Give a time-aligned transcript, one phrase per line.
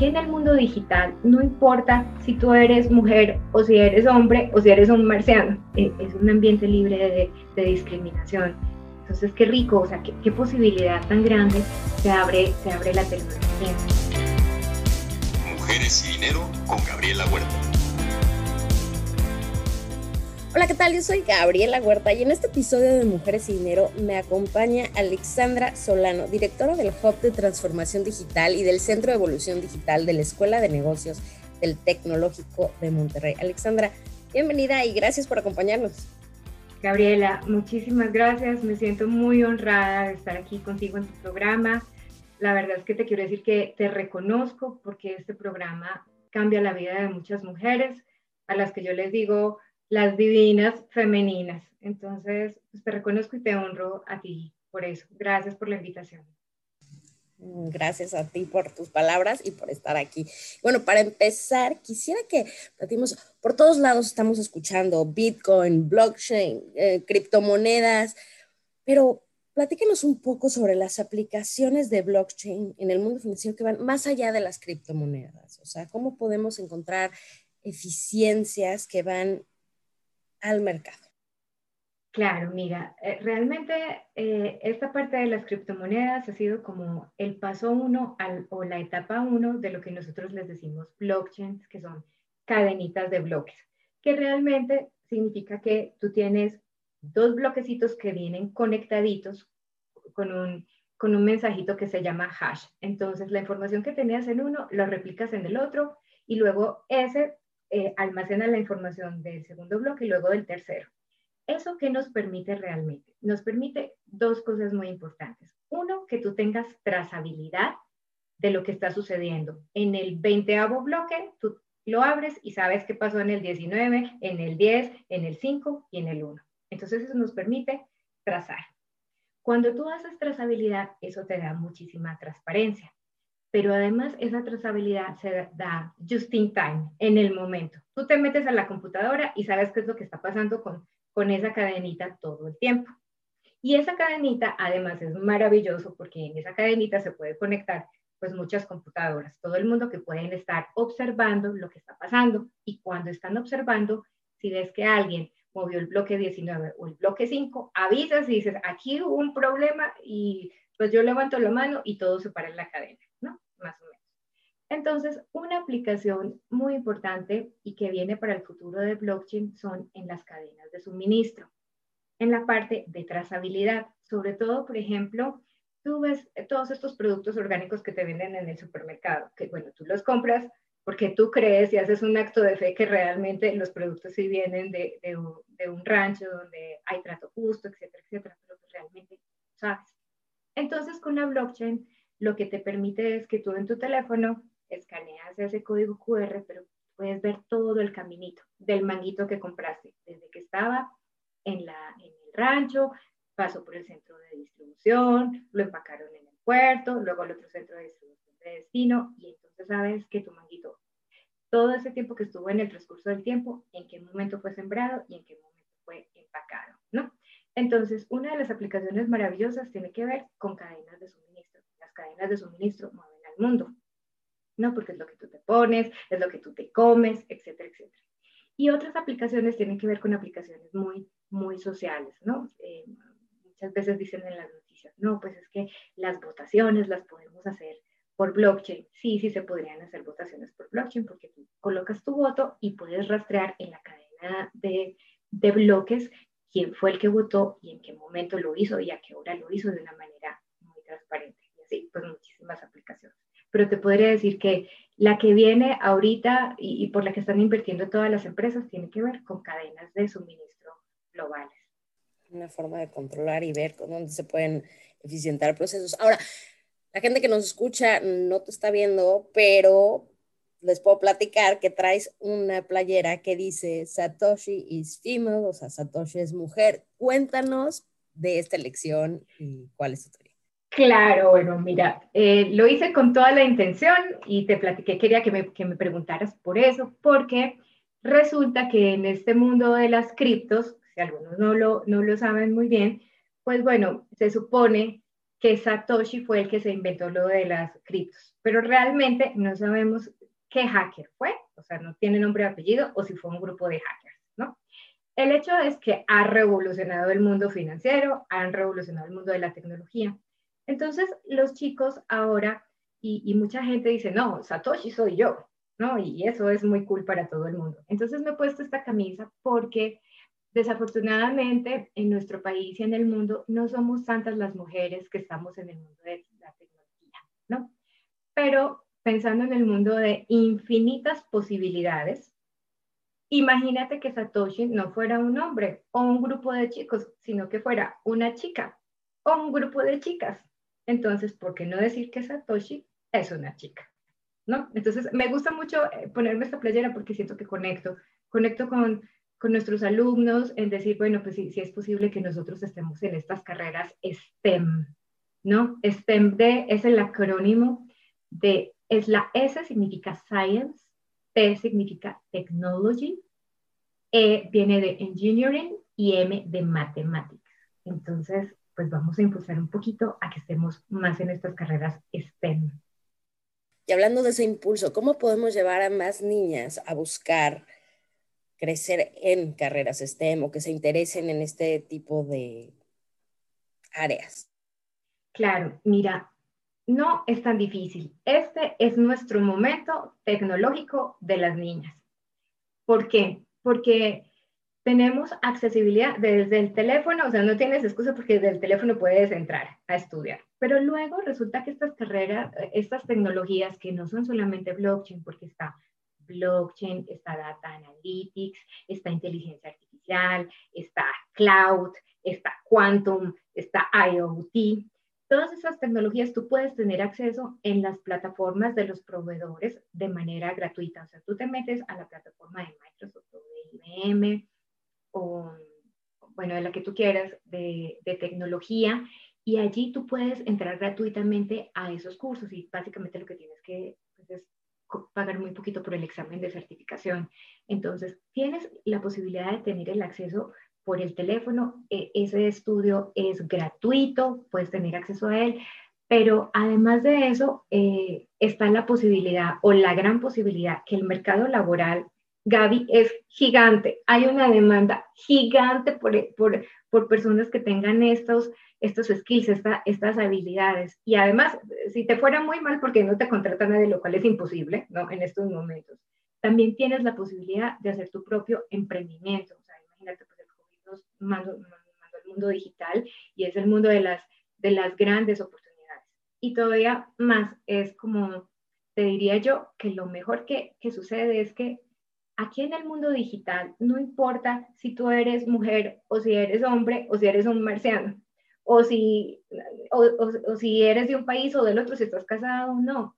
[0.00, 4.50] que en el mundo digital no importa si tú eres mujer o si eres hombre
[4.54, 8.56] o si eres un marciano, eh, es un ambiente libre de, discriminación.
[9.02, 11.60] Entonces, qué rico, o sea, qué, qué, posibilidad tan grande
[11.96, 13.74] se abre, se abre la tecnología.
[15.58, 17.69] Mujeres y Dinero con Gabriela Huerta.
[20.52, 20.92] Hola, ¿qué tal?
[20.92, 25.76] Yo soy Gabriela Huerta y en este episodio de Mujeres y Dinero me acompaña Alexandra
[25.76, 30.22] Solano, directora del Hub de Transformación Digital y del Centro de Evolución Digital de la
[30.22, 31.22] Escuela de Negocios
[31.60, 33.36] del Tecnológico de Monterrey.
[33.38, 33.92] Alexandra,
[34.32, 36.08] bienvenida y gracias por acompañarnos.
[36.82, 38.64] Gabriela, muchísimas gracias.
[38.64, 41.84] Me siento muy honrada de estar aquí contigo en tu programa.
[42.40, 46.72] La verdad es que te quiero decir que te reconozco porque este programa cambia la
[46.72, 48.02] vida de muchas mujeres
[48.48, 51.62] a las que yo les digo, las divinas femeninas.
[51.82, 55.06] Entonces, pues, te reconozco y te honro a ti por eso.
[55.18, 56.24] Gracias por la invitación.
[57.42, 60.26] Gracias a ti por tus palabras y por estar aquí.
[60.62, 62.44] Bueno, para empezar, quisiera que
[62.76, 68.14] platimos, por todos lados estamos escuchando Bitcoin, blockchain, eh, criptomonedas,
[68.84, 73.82] pero platícanos un poco sobre las aplicaciones de blockchain en el mundo financiero que van
[73.82, 75.58] más allá de las criptomonedas.
[75.60, 77.10] O sea, cómo podemos encontrar
[77.62, 79.44] eficiencias que van
[80.40, 81.10] al mercado?
[82.12, 83.72] Claro, mira, eh, realmente
[84.16, 88.16] eh, esta parte de las criptomonedas ha sido como el paso uno
[88.48, 92.04] o la etapa uno de lo que nosotros les decimos blockchains, que son
[92.46, 93.54] cadenitas de bloques,
[94.02, 96.60] que realmente significa que tú tienes
[97.00, 99.48] dos bloquecitos que vienen conectaditos
[100.12, 102.64] con un, con un mensajito que se llama hash.
[102.80, 105.96] Entonces, la información que tenías en uno, lo replicas en el otro
[106.26, 107.38] y luego ese
[107.70, 110.88] eh, almacena la información del segundo bloque y luego del tercero.
[111.46, 113.14] ¿Eso qué nos permite realmente?
[113.20, 115.56] Nos permite dos cosas muy importantes.
[115.68, 117.74] Uno, que tú tengas trazabilidad
[118.38, 119.62] de lo que está sucediendo.
[119.74, 124.40] En el 20 bloque, tú lo abres y sabes qué pasó en el 19, en
[124.40, 126.42] el 10, en el 5 y en el 1.
[126.70, 127.86] Entonces eso nos permite
[128.24, 128.64] trazar.
[129.42, 132.92] Cuando tú haces trazabilidad, eso te da muchísima transparencia
[133.50, 137.78] pero además esa trazabilidad se da just in time, en el momento.
[137.94, 140.86] Tú te metes a la computadora y sabes qué es lo que está pasando con,
[141.12, 142.90] con esa cadenita todo el tiempo.
[143.62, 147.86] Y esa cadenita además es maravilloso porque en esa cadenita se puede conectar
[148.18, 152.78] pues muchas computadoras, todo el mundo que pueden estar observando lo que está pasando y
[152.82, 154.04] cuando están observando,
[154.36, 158.56] si ves que alguien movió el bloque 19 o el bloque 5, avisas y dices,
[158.62, 162.56] aquí hubo un problema y pues yo levanto la mano y todo se para en
[162.56, 163.00] la cadena.
[163.60, 164.00] Más o menos.
[164.68, 170.06] Entonces, una aplicación muy importante y que viene para el futuro de blockchain son en
[170.06, 171.50] las cadenas de suministro,
[172.18, 173.86] en la parte de trazabilidad.
[174.02, 175.42] Sobre todo, por ejemplo,
[175.82, 179.84] tú ves todos estos productos orgánicos que te venden en el supermercado, que bueno, tú
[179.86, 180.46] los compras
[180.84, 184.70] porque tú crees y haces un acto de fe que realmente los productos sí vienen
[184.70, 189.18] de, un, de un, rancho donde hay trato justo, etcétera, etcétera, pero que realmente
[189.54, 189.94] sabes.
[190.54, 191.86] Entonces, con la blockchain,
[192.20, 196.62] lo que te permite es que tú en tu teléfono escaneas ese código QR, pero
[196.96, 200.92] puedes ver todo el caminito del manguito que compraste, desde que estaba
[201.44, 202.92] en, la, en el rancho,
[203.34, 207.76] pasó por el centro de distribución, lo empacaron en el puerto, luego al otro centro
[207.76, 210.78] de distribución de destino, y entonces sabes que tu manguito,
[211.48, 215.04] todo ese tiempo que estuvo en el transcurso del tiempo, en qué momento fue sembrado
[215.08, 217.12] y en qué momento fue empacado, ¿no?
[217.54, 221.29] Entonces, una de las aplicaciones maravillosas tiene que ver con cadenas de suministro.
[222.00, 223.74] Cadenas de suministro mueven al mundo,
[224.56, 224.74] ¿no?
[224.74, 228.02] Porque es lo que tú te pones, es lo que tú te comes, etcétera, etcétera.
[228.56, 232.50] Y otras aplicaciones tienen que ver con aplicaciones muy, muy sociales, ¿no?
[232.58, 232.84] Eh,
[233.44, 235.66] muchas veces dicen en las noticias, no, pues es que
[235.96, 237.76] las votaciones las podemos hacer
[238.16, 238.86] por blockchain.
[238.92, 243.08] Sí, sí se podrían hacer votaciones por blockchain porque tú colocas tu voto y puedes
[243.08, 244.96] rastrear en la cadena de,
[245.30, 246.10] de bloques
[246.50, 249.34] quién fue el que votó y en qué momento lo hizo y a qué hora
[249.34, 251.39] lo hizo de una manera muy transparente.
[251.70, 253.16] Y así, pues muchísimas aplicaciones.
[253.50, 257.88] Pero te podría decir que la que viene ahorita y, por la que están invirtiendo
[257.88, 260.72] todas las empresas tiene que ver con cadenas de suministro
[261.12, 261.56] globales.
[262.30, 264.64] Una forma de controlar y ver dónde se pueden
[265.02, 265.98] eficientar procesos.
[265.98, 266.18] Ahora,
[266.92, 270.10] la gente que nos escucha no te está viendo, pero
[270.60, 276.18] les puedo platicar que traes una playera que dice Satoshi is female, o sea, Satoshi
[276.18, 276.84] es mujer.
[276.98, 280.29] Cuéntanos de esta elección y cuál es tu teoría.
[280.70, 285.32] Claro, bueno, mira, eh, lo hice con toda la intención y te platiqué, quería que
[285.32, 287.58] me, que me preguntaras por eso, porque
[288.04, 292.54] resulta que en este mundo de las criptos, si algunos no lo, no lo saben
[292.54, 293.02] muy bien,
[293.42, 295.02] pues bueno, se supone
[295.40, 300.10] que Satoshi fue el que se inventó lo de las criptos, pero realmente no sabemos
[300.48, 303.68] qué hacker fue, o sea, no tiene nombre y apellido, o si fue un grupo
[303.68, 304.56] de hackers, ¿no?
[305.16, 309.52] El hecho es que ha revolucionado el mundo financiero, han revolucionado el mundo de la
[309.52, 310.16] tecnología.
[310.70, 312.64] Entonces, los chicos ahora,
[313.00, 315.98] y, mucha gente dice, no, Satoshi soy yo, ¿no?
[315.98, 317.78] Y eso es muy cool para todo el mundo.
[317.88, 320.00] Entonces me he puesto esta camisa porque
[320.52, 325.58] desafortunadamente en nuestro país y en el mundo no somos tantas las mujeres que estamos
[325.58, 327.18] en el mundo de la tecnología,
[327.48, 327.72] ¿no?
[328.32, 332.32] Pero pensando en el mundo de infinitas posibilidades,
[333.28, 337.98] imagínate que Satoshi no fuera un hombre o un grupo de chicos, sino que fuera
[338.04, 338.78] una chica
[339.24, 340.49] o un grupo de chicas.
[340.86, 343.90] Entonces, ¿por qué no decir que Satoshi es una chica?
[344.46, 344.70] ¿No?
[344.74, 347.96] Entonces, me gusta mucho eh, ponerme esta playera porque siento que conecto,
[348.28, 349.02] conecto con
[349.40, 353.42] con nuestros alumnos en decir, bueno, pues sí, es posible que nosotros estemos en estas
[353.42, 354.86] carreras STEM,
[355.42, 355.78] ¿no?
[355.82, 357.88] STEM de, es el acrónimo
[358.28, 360.84] de, es la S significa Science,
[361.32, 363.18] T significa Technology,
[364.12, 367.50] E viene de Engineering y M de Mathematics.
[367.86, 372.70] Entonces, pues vamos a impulsar un poquito a que estemos más en estas carreras STEM.
[373.86, 377.66] Y hablando de ese impulso, ¿cómo podemos llevar a más niñas a buscar
[378.56, 382.72] crecer en carreras STEM o que se interesen en este tipo de
[383.92, 384.50] áreas?
[385.32, 386.32] Claro, mira,
[386.86, 388.14] no es tan difícil.
[388.24, 391.96] Este es nuestro momento tecnológico de las niñas.
[392.84, 393.42] ¿Por qué?
[393.62, 394.29] Porque
[394.82, 399.30] tenemos accesibilidad desde el teléfono, o sea, no tienes excusa porque desde el teléfono puedes
[399.30, 400.40] entrar a estudiar.
[400.58, 405.76] Pero luego resulta que estas carreras, estas tecnologías que no son solamente blockchain, porque está
[406.20, 411.92] blockchain, está data analytics, está inteligencia artificial, está cloud,
[412.22, 414.86] está quantum, está IoT.
[415.28, 420.54] Todas esas tecnologías tú puedes tener acceso en las plataformas de los proveedores de manera
[420.54, 421.02] gratuita.
[421.02, 424.48] O sea, tú te metes a la plataforma de Microsoft o de IBM
[425.12, 425.50] o,
[426.34, 429.04] bueno, de la que tú quieras, de, de tecnología,
[429.44, 433.96] y allí tú puedes entrar gratuitamente a esos cursos y básicamente lo que tienes que
[434.16, 434.46] pues, es
[435.12, 437.28] pagar muy poquito por el examen de certificación.
[437.68, 440.52] Entonces, tienes la posibilidad de tener el acceso
[440.84, 441.84] por el teléfono.
[441.90, 445.60] E, ese estudio es gratuito, puedes tener acceso a él,
[446.08, 451.46] pero además de eso, eh, está la posibilidad o la gran posibilidad que el mercado
[451.46, 452.06] laboral,
[452.44, 454.00] Gaby, es gigante.
[454.06, 458.50] Hay una demanda gigante por, por, por personas que tengan estos
[458.80, 459.48] estos skills,
[459.84, 460.98] estas habilidades.
[461.04, 461.58] Y además,
[461.92, 465.10] si te fuera muy mal porque no te contrata nadie, lo cual es imposible, ¿no?
[465.10, 465.98] En estos momentos,
[466.40, 469.54] también tienes la posibilidad de hacer tu propio emprendimiento.
[469.54, 473.88] O sea, imagínate, pues el COVID nos mandó, al mundo digital y es el mundo
[473.88, 474.22] de las,
[474.58, 476.04] de las grandes oportunidades.
[476.40, 478.48] Y todavía más es como,
[478.94, 481.80] te diría yo, que lo mejor que, que sucede es que
[482.40, 487.06] aquí en el mundo digital no importa si tú eres mujer o si eres hombre
[487.10, 488.20] o si eres un marciano
[488.64, 489.42] o si,
[489.90, 493.16] o, si eres de un país o del otro, si estás casado o no.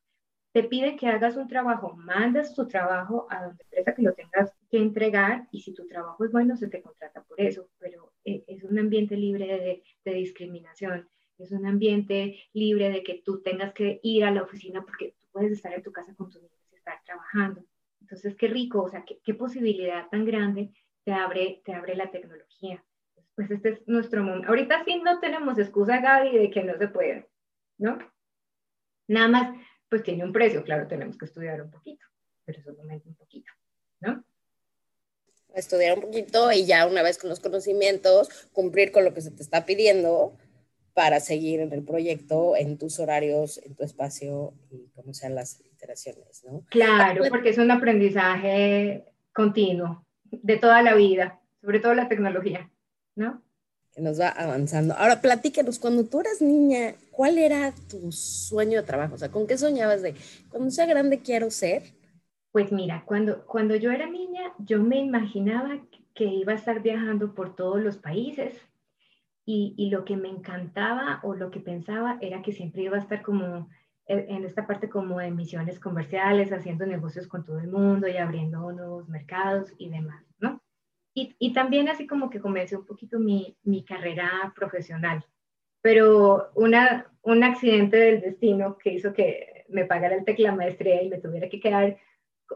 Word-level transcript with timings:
Te 0.53 0.65
pide 0.65 0.97
que 0.97 1.09
hagas 1.09 1.37
un 1.37 1.47
trabajo, 1.47 1.95
mandas 1.95 2.55
tu 2.55 2.67
trabajo 2.69 3.27
a 3.29 3.45
donde 3.45 3.63
empresa 3.65 3.95
que 3.95 4.03
lo 4.03 4.15
tengas 4.15 4.51
que 4.71 4.79
entregar 4.79 5.49
y 5.51 5.61
si 5.61 5.75
tu 5.75 5.87
trabajo 5.87 6.25
es 6.25 6.33
bueno, 6.33 6.57
se 6.57 6.69
te 6.69 6.81
contrata 6.81 7.23
por 7.23 7.39
eso, 7.39 7.69
pero 7.79 8.13
eh, 8.25 8.45
es 8.47 8.63
un 8.65 8.79
ambiente 8.79 9.17
libre 9.17 9.47
de, 9.47 9.83
de 10.05 10.15
discriminación, 10.15 11.09
es 11.39 11.53
un 11.53 11.67
ambiente 11.67 12.39
libre 12.55 12.91
de 12.91 13.03
que 13.03 13.23
tú 13.25 13.43
tengas 13.43 13.73
que 13.75 14.01
ir 14.03 14.25
a 14.25 14.31
la 14.31 14.43
oficina 14.43 14.83
porque 14.83 15.17
tú 15.21 15.27
puedes 15.33 15.53
estar 15.53 15.73
en 15.75 15.83
tu 15.83 15.93
casa 15.93 16.15
con 16.15 16.31
tus 16.31 16.41
niños 16.41 16.69
y 16.73 16.77
estar 16.77 17.03
trabajando. 17.05 17.63
Entonces, 18.03 18.37
qué 18.37 18.49
rico, 18.49 18.83
o 18.83 18.89
sea, 18.89 19.05
qué, 19.05 19.21
qué 19.25 19.35
posibilidad 19.35 20.09
tan 20.11 20.25
grande 20.25 20.73
te 21.05 21.13
abre, 21.13 21.63
te 21.65 21.73
abre 21.75 21.97
la 21.97 22.11
tecnología 22.11 22.85
pues 23.35 23.51
este 23.51 23.71
es 23.71 23.79
nuestro 23.87 24.23
momento. 24.23 24.49
Ahorita 24.49 24.85
sí 24.85 25.01
no 25.03 25.21
tenemos 25.21 25.59
excusa, 25.59 26.01
Gaby, 26.01 26.39
de 26.39 26.51
que 26.51 26.63
no 26.63 26.77
se 26.79 26.89
puede, 26.89 27.29
¿no? 27.79 27.99
Nada 29.09 29.29
más, 29.29 29.57
pues 29.89 30.03
tiene 30.03 30.25
un 30.25 30.33
precio, 30.33 30.63
claro, 30.65 30.87
tenemos 30.87 31.17
que 31.17 31.25
estudiar 31.25 31.63
un 31.63 31.71
poquito, 31.71 32.05
pero 32.45 32.63
solamente 32.63 33.09
un 33.09 33.15
poquito, 33.15 33.53
¿no? 34.01 34.25
Estudiar 35.55 35.99
un 35.99 36.05
poquito 36.05 36.51
y 36.53 36.65
ya 36.65 36.87
una 36.87 37.03
vez 37.03 37.19
con 37.19 37.29
los 37.29 37.41
conocimientos, 37.41 38.29
cumplir 38.53 38.91
con 38.91 39.05
lo 39.05 39.13
que 39.13 39.21
se 39.21 39.31
te 39.31 39.43
está 39.43 39.67
pidiendo 39.67 40.37
para 40.95 41.21
seguir 41.21 41.61
en 41.61 41.73
el 41.73 41.85
proyecto, 41.85 42.57
en 42.57 42.79
tus 42.79 43.01
horarios, 43.01 43.59
en 43.59 43.75
tu 43.75 43.83
espacio 43.83 44.55
y 44.71 44.89
como 44.95 45.15
sean 45.15 45.35
las 45.35 45.63
iteraciones, 45.83 46.45
¿no? 46.45 46.65
Claro, 46.71 47.25
porque 47.29 47.51
es 47.51 47.59
un 47.59 47.71
aprendizaje 47.71 49.05
continuo 49.33 50.05
de 50.31 50.57
toda 50.57 50.83
la 50.83 50.95
vida, 50.95 51.41
sobre 51.61 51.81
todo 51.81 51.95
la 51.95 52.09
tecnología. 52.09 52.71
¿no? 53.15 53.43
Que 53.95 54.01
nos 54.01 54.19
va 54.19 54.29
avanzando. 54.29 54.95
Ahora, 54.95 55.21
platícanos, 55.21 55.79
cuando 55.79 56.05
tú 56.05 56.21
eras 56.21 56.41
niña, 56.41 56.95
¿cuál 57.11 57.39
era 57.39 57.73
tu 57.91 58.11
sueño 58.11 58.81
de 58.81 58.87
trabajo? 58.87 59.15
O 59.15 59.19
sea, 59.19 59.31
¿con 59.31 59.47
qué 59.47 59.59
soñabas 59.59 60.03
de 60.03 60.15
cuando 60.49 60.71
sea 60.71 60.87
grande 60.87 61.21
quiero 61.21 61.51
ser? 61.51 61.83
Pues 62.53 62.73
mira, 62.73 63.03
cuando, 63.07 63.45
cuando 63.47 63.77
yo 63.77 63.91
era 63.91 64.07
niña, 64.09 64.53
yo 64.59 64.83
me 64.83 64.99
imaginaba 64.99 65.79
que 66.15 66.25
iba 66.25 66.53
a 66.53 66.57
estar 66.57 66.83
viajando 66.83 67.35
por 67.35 67.55
todos 67.55 67.81
los 67.81 67.99
países 67.99 68.55
y, 69.45 69.75
y 69.77 69.91
lo 69.91 70.05
que 70.05 70.17
me 70.17 70.29
encantaba 70.29 71.21
o 71.23 71.35
lo 71.35 71.51
que 71.51 71.61
pensaba 71.61 72.19
era 72.21 72.43
que 72.43 72.53
siempre 72.53 72.83
iba 72.83 72.97
a 72.97 73.01
estar 73.01 73.23
como 73.23 73.69
en 74.07 74.45
esta 74.45 74.67
parte 74.67 74.89
como 74.89 75.21
de 75.21 75.31
misiones 75.31 75.79
comerciales, 75.79 76.53
haciendo 76.53 76.85
negocios 76.87 77.29
con 77.29 77.45
todo 77.45 77.61
el 77.61 77.69
mundo 77.69 78.09
y 78.09 78.17
abriendo 78.17 78.73
nuevos 78.73 79.09
mercados 79.09 79.73
y 79.79 79.89
demás, 79.91 80.25
¿no? 80.39 80.61
Y, 81.15 81.37
y, 81.39 81.53
también 81.53 81.89
así 81.89 82.07
como 82.07 82.31
que 82.31 82.41
comencé 82.41 82.77
un 82.77 82.87
poquito 82.87 83.19
mi, 83.19 83.57
mi 83.63 83.85
carrera 83.85 84.53
profesional, 84.57 85.25
pero 85.83 86.51
una, 86.55 87.13
un 87.23 87.45
accidente 87.45 87.99
del 87.99 88.21
destino 88.23 88.79
que 88.79 88.95
hizo 88.95 89.13
que 89.13 89.67
me 89.69 89.85
pagara 89.85 90.15
el 90.15 90.25
tecla 90.25 90.55
maestría 90.55 91.03
y 91.03 91.09
me 91.09 91.19
tuviera 91.19 91.49
que 91.49 91.61
quedar 91.61 91.99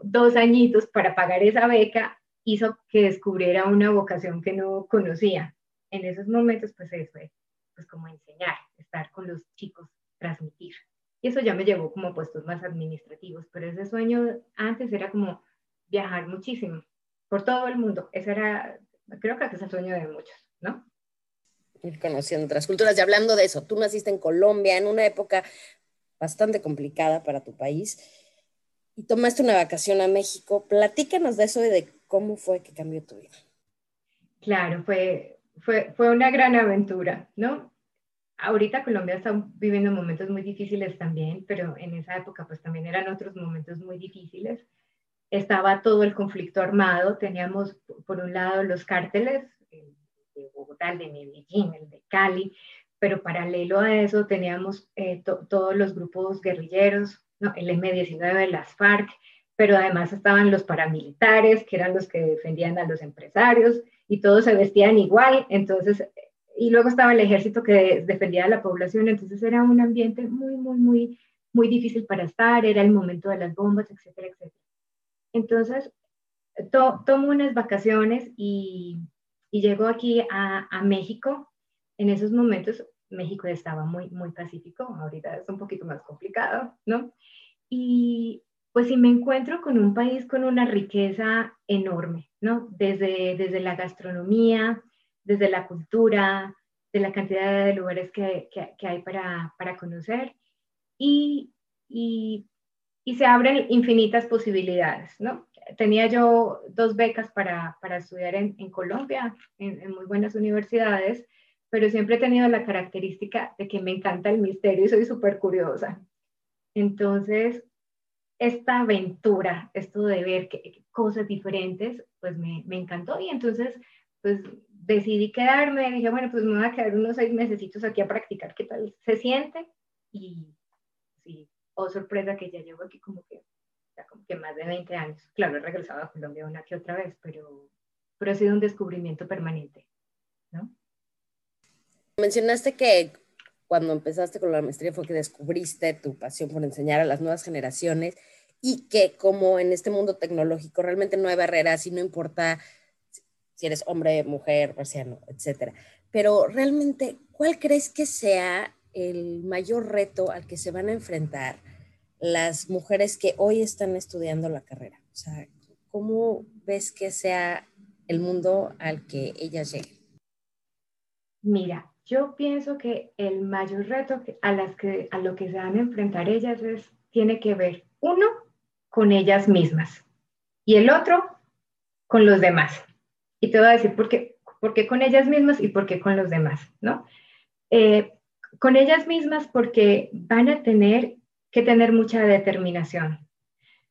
dos 0.01 0.35
añitos 0.35 0.87
para 0.87 1.15
pagar 1.15 1.43
esa 1.43 1.67
beca, 1.67 2.19
hizo 2.43 2.77
que 2.87 3.03
descubriera 3.03 3.65
una 3.65 3.91
vocación 3.91 4.41
que 4.41 4.53
no 4.53 4.87
conocía. 4.87 5.55
En 5.91 6.05
esos 6.05 6.27
momentos, 6.27 6.73
pues 6.75 6.91
eso 6.93 7.11
fue, 7.11 7.31
pues 7.75 7.87
como 7.87 8.07
enseñar, 8.07 8.55
estar 8.77 9.11
con 9.11 9.27
los 9.27 9.43
chicos, 9.55 9.89
transmitir. 10.17 10.75
Y 11.21 11.29
eso 11.29 11.39
ya 11.39 11.53
me 11.53 11.65
llevó 11.65 11.91
como 11.91 12.09
a 12.09 12.13
puestos 12.13 12.45
más 12.45 12.63
administrativos, 12.63 13.47
pero 13.51 13.67
ese 13.67 13.85
sueño 13.85 14.39
antes 14.55 14.91
era 14.93 15.09
como 15.09 15.41
viajar 15.87 16.27
muchísimo 16.27 16.83
por 17.27 17.43
todo 17.43 17.67
el 17.67 17.77
mundo. 17.77 18.09
Ese 18.11 18.31
era, 18.31 18.79
creo 19.19 19.37
que 19.37 19.45
es 19.45 19.61
el 19.61 19.69
sueño 19.69 19.95
de 19.95 20.07
muchos, 20.07 20.35
¿no? 20.61 20.85
Ir 21.83 21.99
conociendo 21.99 22.45
otras 22.45 22.67
culturas. 22.67 22.97
Y 22.97 23.01
hablando 23.01 23.35
de 23.35 23.45
eso, 23.45 23.63
tú 23.63 23.79
naciste 23.79 24.09
en 24.09 24.17
Colombia 24.17 24.77
en 24.77 24.87
una 24.87 25.05
época 25.05 25.43
bastante 26.19 26.61
complicada 26.61 27.23
para 27.23 27.43
tu 27.43 27.55
país 27.55 27.99
y 28.95 29.03
tomaste 29.03 29.43
una 29.43 29.53
vacación 29.53 30.01
a 30.01 30.07
México. 30.07 30.67
Platícanos 30.67 31.37
de 31.37 31.43
eso 31.45 31.63
y 31.63 31.69
de 31.69 31.87
cómo 32.07 32.35
fue 32.35 32.61
que 32.61 32.73
cambió 32.73 33.03
tu 33.03 33.19
vida. 33.19 33.35
Claro, 34.41 34.83
fue, 34.83 35.39
fue, 35.59 35.93
fue 35.95 36.09
una 36.09 36.31
gran 36.31 36.55
aventura, 36.55 37.29
¿no? 37.35 37.71
Ahorita 38.37 38.83
Colombia 38.83 39.15
está 39.15 39.43
viviendo 39.55 39.91
momentos 39.91 40.29
muy 40.29 40.43
difíciles 40.43 40.97
también, 40.97 41.43
pero 41.47 41.75
en 41.77 41.95
esa 41.95 42.17
época 42.17 42.45
pues 42.45 42.61
también 42.61 42.85
eran 42.85 43.11
otros 43.11 43.35
momentos 43.35 43.79
muy 43.79 43.97
difíciles. 43.97 44.65
Estaba 45.31 45.81
todo 45.81 46.03
el 46.03 46.13
conflicto 46.13 46.61
armado, 46.61 47.17
teníamos 47.17 47.75
por 48.05 48.19
un 48.19 48.33
lado 48.33 48.63
los 48.63 48.85
cárteles, 48.85 49.45
el 49.71 49.95
de 50.35 50.49
Bogotá, 50.53 50.95
de 50.95 51.07
Medellín, 51.07 51.73
el 51.73 51.89
de 51.89 52.01
Cali, 52.07 52.55
pero 52.99 53.21
paralelo 53.21 53.79
a 53.79 53.95
eso 53.95 54.25
teníamos 54.25 54.89
eh, 54.95 55.23
todos 55.23 55.75
los 55.75 55.93
grupos 55.93 56.41
guerrilleros, 56.41 57.23
¿no? 57.39 57.53
el 57.55 57.69
M-19, 57.69 58.49
las 58.49 58.73
FARC, 58.75 59.09
pero 59.55 59.75
además 59.75 60.13
estaban 60.13 60.51
los 60.51 60.63
paramilitares, 60.63 61.63
que 61.65 61.75
eran 61.75 61.93
los 61.93 62.07
que 62.07 62.21
defendían 62.21 62.77
a 62.77 62.85
los 62.85 63.01
empresarios, 63.01 63.81
y 64.07 64.21
todos 64.21 64.45
se 64.45 64.55
vestían 64.55 64.97
igual, 64.97 65.45
entonces, 65.49 66.07
y 66.57 66.69
luego 66.71 66.89
estaba 66.89 67.13
el 67.13 67.19
ejército 67.19 67.61
que 67.61 68.03
defendía 68.05 68.45
a 68.45 68.49
la 68.49 68.61
población, 68.61 69.07
entonces 69.07 69.43
era 69.43 69.61
un 69.63 69.79
ambiente 69.79 70.27
muy, 70.27 70.55
muy, 70.57 70.77
muy, 70.77 71.19
muy 71.53 71.67
difícil 71.67 72.05
para 72.05 72.23
estar, 72.23 72.65
era 72.65 72.81
el 72.81 72.91
momento 72.91 73.29
de 73.29 73.37
las 73.37 73.53
bombas, 73.53 73.89
etcétera, 73.91 74.27
etcétera. 74.27 74.61
Entonces, 75.33 75.93
tomo 77.05 77.29
unas 77.29 77.53
vacaciones 77.53 78.31
y, 78.35 78.97
y 79.51 79.61
llego 79.61 79.85
aquí 79.85 80.21
a, 80.31 80.67
a 80.71 80.81
México. 80.83 81.51
En 81.97 82.09
esos 82.09 82.31
momentos 82.31 82.83
México 83.09 83.47
estaba 83.47 83.85
muy, 83.85 84.09
muy 84.09 84.31
pacífico, 84.31 84.83
ahorita 84.83 85.37
es 85.37 85.49
un 85.49 85.57
poquito 85.57 85.85
más 85.85 86.01
complicado, 86.01 86.75
¿no? 86.85 87.13
Y 87.69 88.43
pues 88.71 88.87
si 88.87 88.97
me 88.97 89.09
encuentro 89.09 89.61
con 89.61 89.77
un 89.77 89.93
país 89.93 90.25
con 90.25 90.43
una 90.43 90.65
riqueza 90.65 91.57
enorme, 91.67 92.29
¿no? 92.41 92.67
Desde, 92.71 93.35
desde 93.37 93.59
la 93.59 93.75
gastronomía, 93.75 94.83
desde 95.27 95.49
la 95.49 95.67
cultura, 95.67 96.55
de 96.93 96.99
la 96.99 97.11
cantidad 97.11 97.65
de 97.65 97.73
lugares 97.73 98.11
que, 98.11 98.49
que, 98.51 98.87
hay 98.87 99.01
para, 99.01 99.53
para 99.57 99.75
conocer 99.75 100.33
y, 100.97 101.53
y, 101.89 102.47
se 103.17 103.25
abren 103.25 103.67
infinitas 103.69 104.25
posibilidades, 104.25 105.15
¿no? 105.19 105.47
Tenía 105.77 106.07
yo 106.07 106.61
dos 106.69 106.95
becas 106.95 107.31
para, 107.31 107.77
para 107.81 107.97
estudiar 107.97 108.35
en, 108.35 108.55
en 108.57 108.69
Colombia, 108.69 109.35
en, 109.57 109.91
muy 109.91 110.05
buenas 110.05 110.35
universidades, 110.35 111.25
pero 111.69 111.89
siempre 111.89 112.15
he 112.15 112.19
tenido 112.19 112.47
la 112.47 112.65
característica 112.65 113.55
de 113.57 113.67
que 113.67 113.81
me 113.81 113.91
encanta 113.91 114.29
el 114.29 114.39
misterio 114.39 114.85
y 114.85 114.89
soy 114.89 115.05
súper 115.05 115.39
curiosa. 115.39 116.01
Entonces, 116.73 117.63
esta 118.39 118.81
aventura, 118.81 119.71
esto 119.73 120.03
de 120.03 120.23
ver 120.23 120.49
cosas 120.91 121.27
diferentes, 121.27 122.03
pues 122.19 122.37
me, 122.37 122.63
me, 122.65 122.77
encantó 122.77 123.19
y 123.19 123.29
entonces, 123.29 123.73
pues 124.21 124.41
decidí 124.87 125.33
quedarme, 125.33 125.91
dije, 125.91 126.09
bueno, 126.09 126.31
pues 126.31 126.43
me 126.43 126.57
voy 126.57 126.65
a 126.65 126.71
quedar 126.71 126.95
unos 126.95 127.17
seis 127.17 127.33
meses 127.33 127.83
aquí 127.83 127.99
a 127.99 128.07
practicar 128.07 128.55
qué 128.55 128.63
tal 128.63 128.95
se 129.01 129.17
siente 129.17 129.67
y 130.13 130.55
sí, 131.23 131.49
oh 131.73 131.89
sorpresa 131.89 132.37
que 132.37 132.49
ya 132.49 132.61
llevo 132.61 132.83
aquí 132.83 132.97
como 132.99 133.25
que, 133.27 133.43
ya 133.97 134.07
como 134.07 134.25
que 134.25 134.35
más 134.37 134.55
de 134.55 134.63
20 134.63 134.95
años. 134.95 135.29
Claro, 135.33 135.57
he 135.57 135.59
regresado 135.59 136.01
a 136.01 136.11
Colombia 136.11 136.47
una 136.47 136.63
que 136.63 136.75
otra 136.75 136.95
vez, 136.95 137.17
pero, 137.21 137.69
pero 138.17 138.31
ha 138.31 138.35
sido 138.35 138.53
un 138.53 138.61
descubrimiento 138.61 139.27
permanente, 139.27 139.85
¿no? 140.51 140.73
Mencionaste 142.15 142.77
que 142.77 143.11
cuando 143.67 143.91
empezaste 143.91 144.39
con 144.39 144.53
la 144.53 144.61
maestría 144.61 144.93
fue 144.93 145.05
que 145.05 145.13
descubriste 145.13 145.93
tu 145.95 146.17
pasión 146.17 146.49
por 146.49 146.63
enseñar 146.63 147.01
a 147.01 147.05
las 147.05 147.19
nuevas 147.19 147.43
generaciones 147.43 148.15
y 148.61 148.87
que 148.87 149.17
como 149.17 149.59
en 149.59 149.73
este 149.73 149.89
mundo 149.89 150.15
tecnológico 150.15 150.81
realmente 150.81 151.17
no 151.17 151.27
hay 151.27 151.35
barreras 151.35 151.85
y 151.85 151.91
no 151.91 151.99
importa 151.99 152.59
si 153.57 153.65
eres 153.65 153.83
hombre, 153.87 154.23
mujer, 154.23 154.75
marciano, 154.77 155.19
etcétera. 155.27 155.73
Pero 156.11 156.47
realmente, 156.47 157.17
¿cuál 157.31 157.59
crees 157.59 157.89
que 157.89 158.05
sea 158.05 158.75
el 158.93 159.43
mayor 159.43 159.91
reto 159.91 160.31
al 160.31 160.45
que 160.45 160.57
se 160.57 160.71
van 160.71 160.89
a 160.89 160.93
enfrentar 160.93 161.57
las 162.19 162.69
mujeres 162.69 163.17
que 163.17 163.33
hoy 163.37 163.61
están 163.61 163.95
estudiando 163.95 164.47
la 164.47 164.61
carrera? 164.61 165.01
O 165.11 165.15
sea, 165.15 165.47
¿cómo 165.89 166.45
ves 166.65 166.91
que 166.91 167.09
sea 167.09 167.67
el 168.07 168.19
mundo 168.19 168.75
al 168.77 169.07
que 169.07 169.33
ellas 169.39 169.71
lleguen? 169.71 169.97
Mira, 171.41 171.91
yo 172.05 172.35
pienso 172.35 172.77
que 172.77 173.11
el 173.17 173.41
mayor 173.41 173.87
reto 173.87 174.21
a, 174.41 174.51
las 174.51 174.75
que, 174.75 175.07
a 175.11 175.17
lo 175.17 175.35
que 175.35 175.49
se 175.49 175.57
van 175.57 175.75
a 175.77 175.81
enfrentar 175.81 176.29
ellas 176.29 176.61
es, 176.61 176.91
tiene 177.09 177.39
que 177.39 177.55
ver, 177.55 177.85
uno, 177.99 178.27
con 178.89 179.11
ellas 179.11 179.47
mismas 179.47 180.05
y 180.63 180.75
el 180.75 180.89
otro, 180.89 181.23
con 182.07 182.25
los 182.25 182.39
demás. 182.39 182.86
Y 183.39 183.51
te 183.51 183.59
voy 183.59 183.67
a 183.67 183.71
decir 183.71 183.95
por 183.95 184.09
qué, 184.09 184.37
con 184.87 185.01
ellas 185.01 185.27
mismas 185.27 185.61
y 185.61 185.67
por 185.69 185.85
qué 185.85 185.99
con 185.99 186.15
los 186.15 186.29
demás, 186.29 186.73
¿no? 186.81 187.05
Eh, 187.69 188.13
con 188.59 188.75
ellas 188.75 189.07
mismas 189.07 189.47
porque 189.47 190.09
van 190.13 190.49
a 190.49 190.63
tener 190.63 191.17
que 191.51 191.61
tener 191.61 191.91
mucha 191.91 192.21
determinación. 192.23 193.27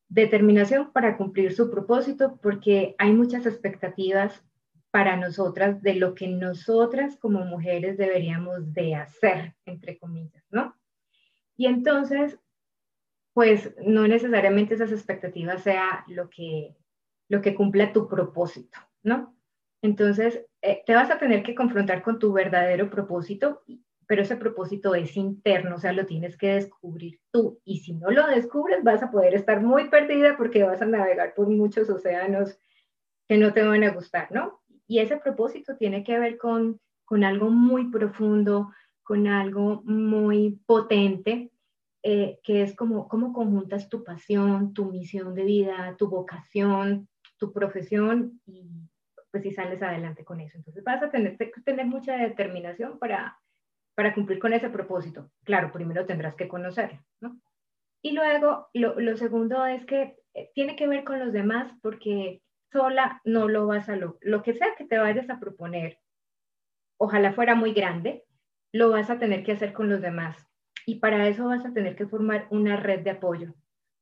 Determinación 0.08 0.92
para 0.92 1.16
cumplir 1.16 1.52
su 1.52 1.70
propósito 1.70 2.38
porque 2.42 2.94
hay 2.98 3.12
muchas 3.12 3.46
expectativas 3.46 4.44
para 4.90 5.16
nosotras 5.16 5.82
de 5.82 5.94
lo 5.94 6.14
que 6.14 6.26
nosotras 6.28 7.18
como 7.18 7.44
mujeres 7.44 7.98
deberíamos 7.98 8.72
de 8.72 8.94
hacer, 8.94 9.54
entre 9.66 9.98
comillas, 9.98 10.42
¿no? 10.50 10.74
Y 11.56 11.66
entonces, 11.66 12.38
pues 13.34 13.74
no 13.84 14.08
necesariamente 14.08 14.74
esas 14.74 14.92
expectativas 14.92 15.62
sea 15.62 16.04
lo 16.08 16.30
que, 16.30 16.74
lo 17.28 17.42
que 17.42 17.54
cumpla 17.54 17.92
tu 17.92 18.08
propósito, 18.08 18.78
¿no? 19.02 19.35
Entonces, 19.82 20.44
eh, 20.62 20.82
te 20.86 20.94
vas 20.94 21.10
a 21.10 21.18
tener 21.18 21.42
que 21.42 21.54
confrontar 21.54 22.02
con 22.02 22.18
tu 22.18 22.32
verdadero 22.32 22.90
propósito, 22.90 23.62
pero 24.06 24.22
ese 24.22 24.36
propósito 24.36 24.94
es 24.94 25.16
interno, 25.16 25.76
o 25.76 25.78
sea, 25.78 25.92
lo 25.92 26.06
tienes 26.06 26.36
que 26.36 26.54
descubrir 26.54 27.20
tú. 27.32 27.60
Y 27.64 27.80
si 27.80 27.94
no 27.94 28.10
lo 28.10 28.26
descubres, 28.28 28.84
vas 28.84 29.02
a 29.02 29.10
poder 29.10 29.34
estar 29.34 29.60
muy 29.60 29.88
perdida 29.88 30.36
porque 30.36 30.62
vas 30.62 30.80
a 30.80 30.86
navegar 30.86 31.34
por 31.34 31.48
muchos 31.48 31.90
océanos 31.90 32.58
que 33.28 33.36
no 33.36 33.52
te 33.52 33.62
van 33.62 33.82
a 33.82 33.90
gustar, 33.90 34.30
¿no? 34.30 34.60
Y 34.86 35.00
ese 35.00 35.16
propósito 35.16 35.76
tiene 35.76 36.04
que 36.04 36.18
ver 36.18 36.38
con, 36.38 36.80
con 37.04 37.24
algo 37.24 37.50
muy 37.50 37.90
profundo, 37.90 38.70
con 39.02 39.26
algo 39.26 39.82
muy 39.84 40.60
potente, 40.66 41.50
eh, 42.02 42.38
que 42.44 42.62
es 42.62 42.76
como 42.76 43.08
cómo 43.08 43.32
conjuntas 43.32 43.88
tu 43.88 44.04
pasión, 44.04 44.72
tu 44.74 44.84
misión 44.84 45.34
de 45.34 45.42
vida, 45.42 45.96
tu 45.98 46.08
vocación, 46.08 47.08
tu 47.36 47.52
profesión 47.52 48.40
y 48.46 48.85
pues 49.40 49.42
si 49.42 49.52
sales 49.52 49.82
adelante 49.82 50.24
con 50.24 50.40
eso. 50.40 50.56
Entonces 50.56 50.82
vas 50.82 51.02
a 51.02 51.10
tener 51.10 51.36
que 51.36 51.52
tener 51.64 51.86
mucha 51.86 52.16
determinación 52.16 52.98
para, 52.98 53.38
para 53.94 54.14
cumplir 54.14 54.38
con 54.38 54.52
ese 54.52 54.70
propósito. 54.70 55.30
Claro, 55.44 55.72
primero 55.72 56.06
tendrás 56.06 56.34
que 56.34 56.48
conocerlo, 56.48 56.98
¿no? 57.20 57.40
Y 58.02 58.12
luego, 58.12 58.68
lo, 58.72 58.98
lo 59.00 59.16
segundo 59.16 59.66
es 59.66 59.84
que 59.84 60.16
eh, 60.34 60.50
tiene 60.54 60.76
que 60.76 60.86
ver 60.86 61.04
con 61.04 61.18
los 61.18 61.32
demás 61.32 61.72
porque 61.82 62.40
sola 62.72 63.20
no 63.24 63.48
lo 63.48 63.66
vas 63.66 63.88
a 63.88 63.96
lograr. 63.96 64.18
Lo 64.22 64.42
que 64.42 64.54
sea 64.54 64.74
que 64.76 64.84
te 64.84 64.98
vayas 64.98 65.28
a 65.28 65.40
proponer, 65.40 65.98
ojalá 66.98 67.32
fuera 67.32 67.54
muy 67.54 67.72
grande, 67.72 68.24
lo 68.72 68.90
vas 68.90 69.10
a 69.10 69.18
tener 69.18 69.44
que 69.44 69.52
hacer 69.52 69.72
con 69.72 69.88
los 69.88 70.00
demás. 70.00 70.36
Y 70.86 71.00
para 71.00 71.28
eso 71.28 71.46
vas 71.46 71.64
a 71.66 71.72
tener 71.72 71.96
que 71.96 72.06
formar 72.06 72.46
una 72.50 72.76
red 72.76 73.00
de 73.00 73.10
apoyo. 73.10 73.54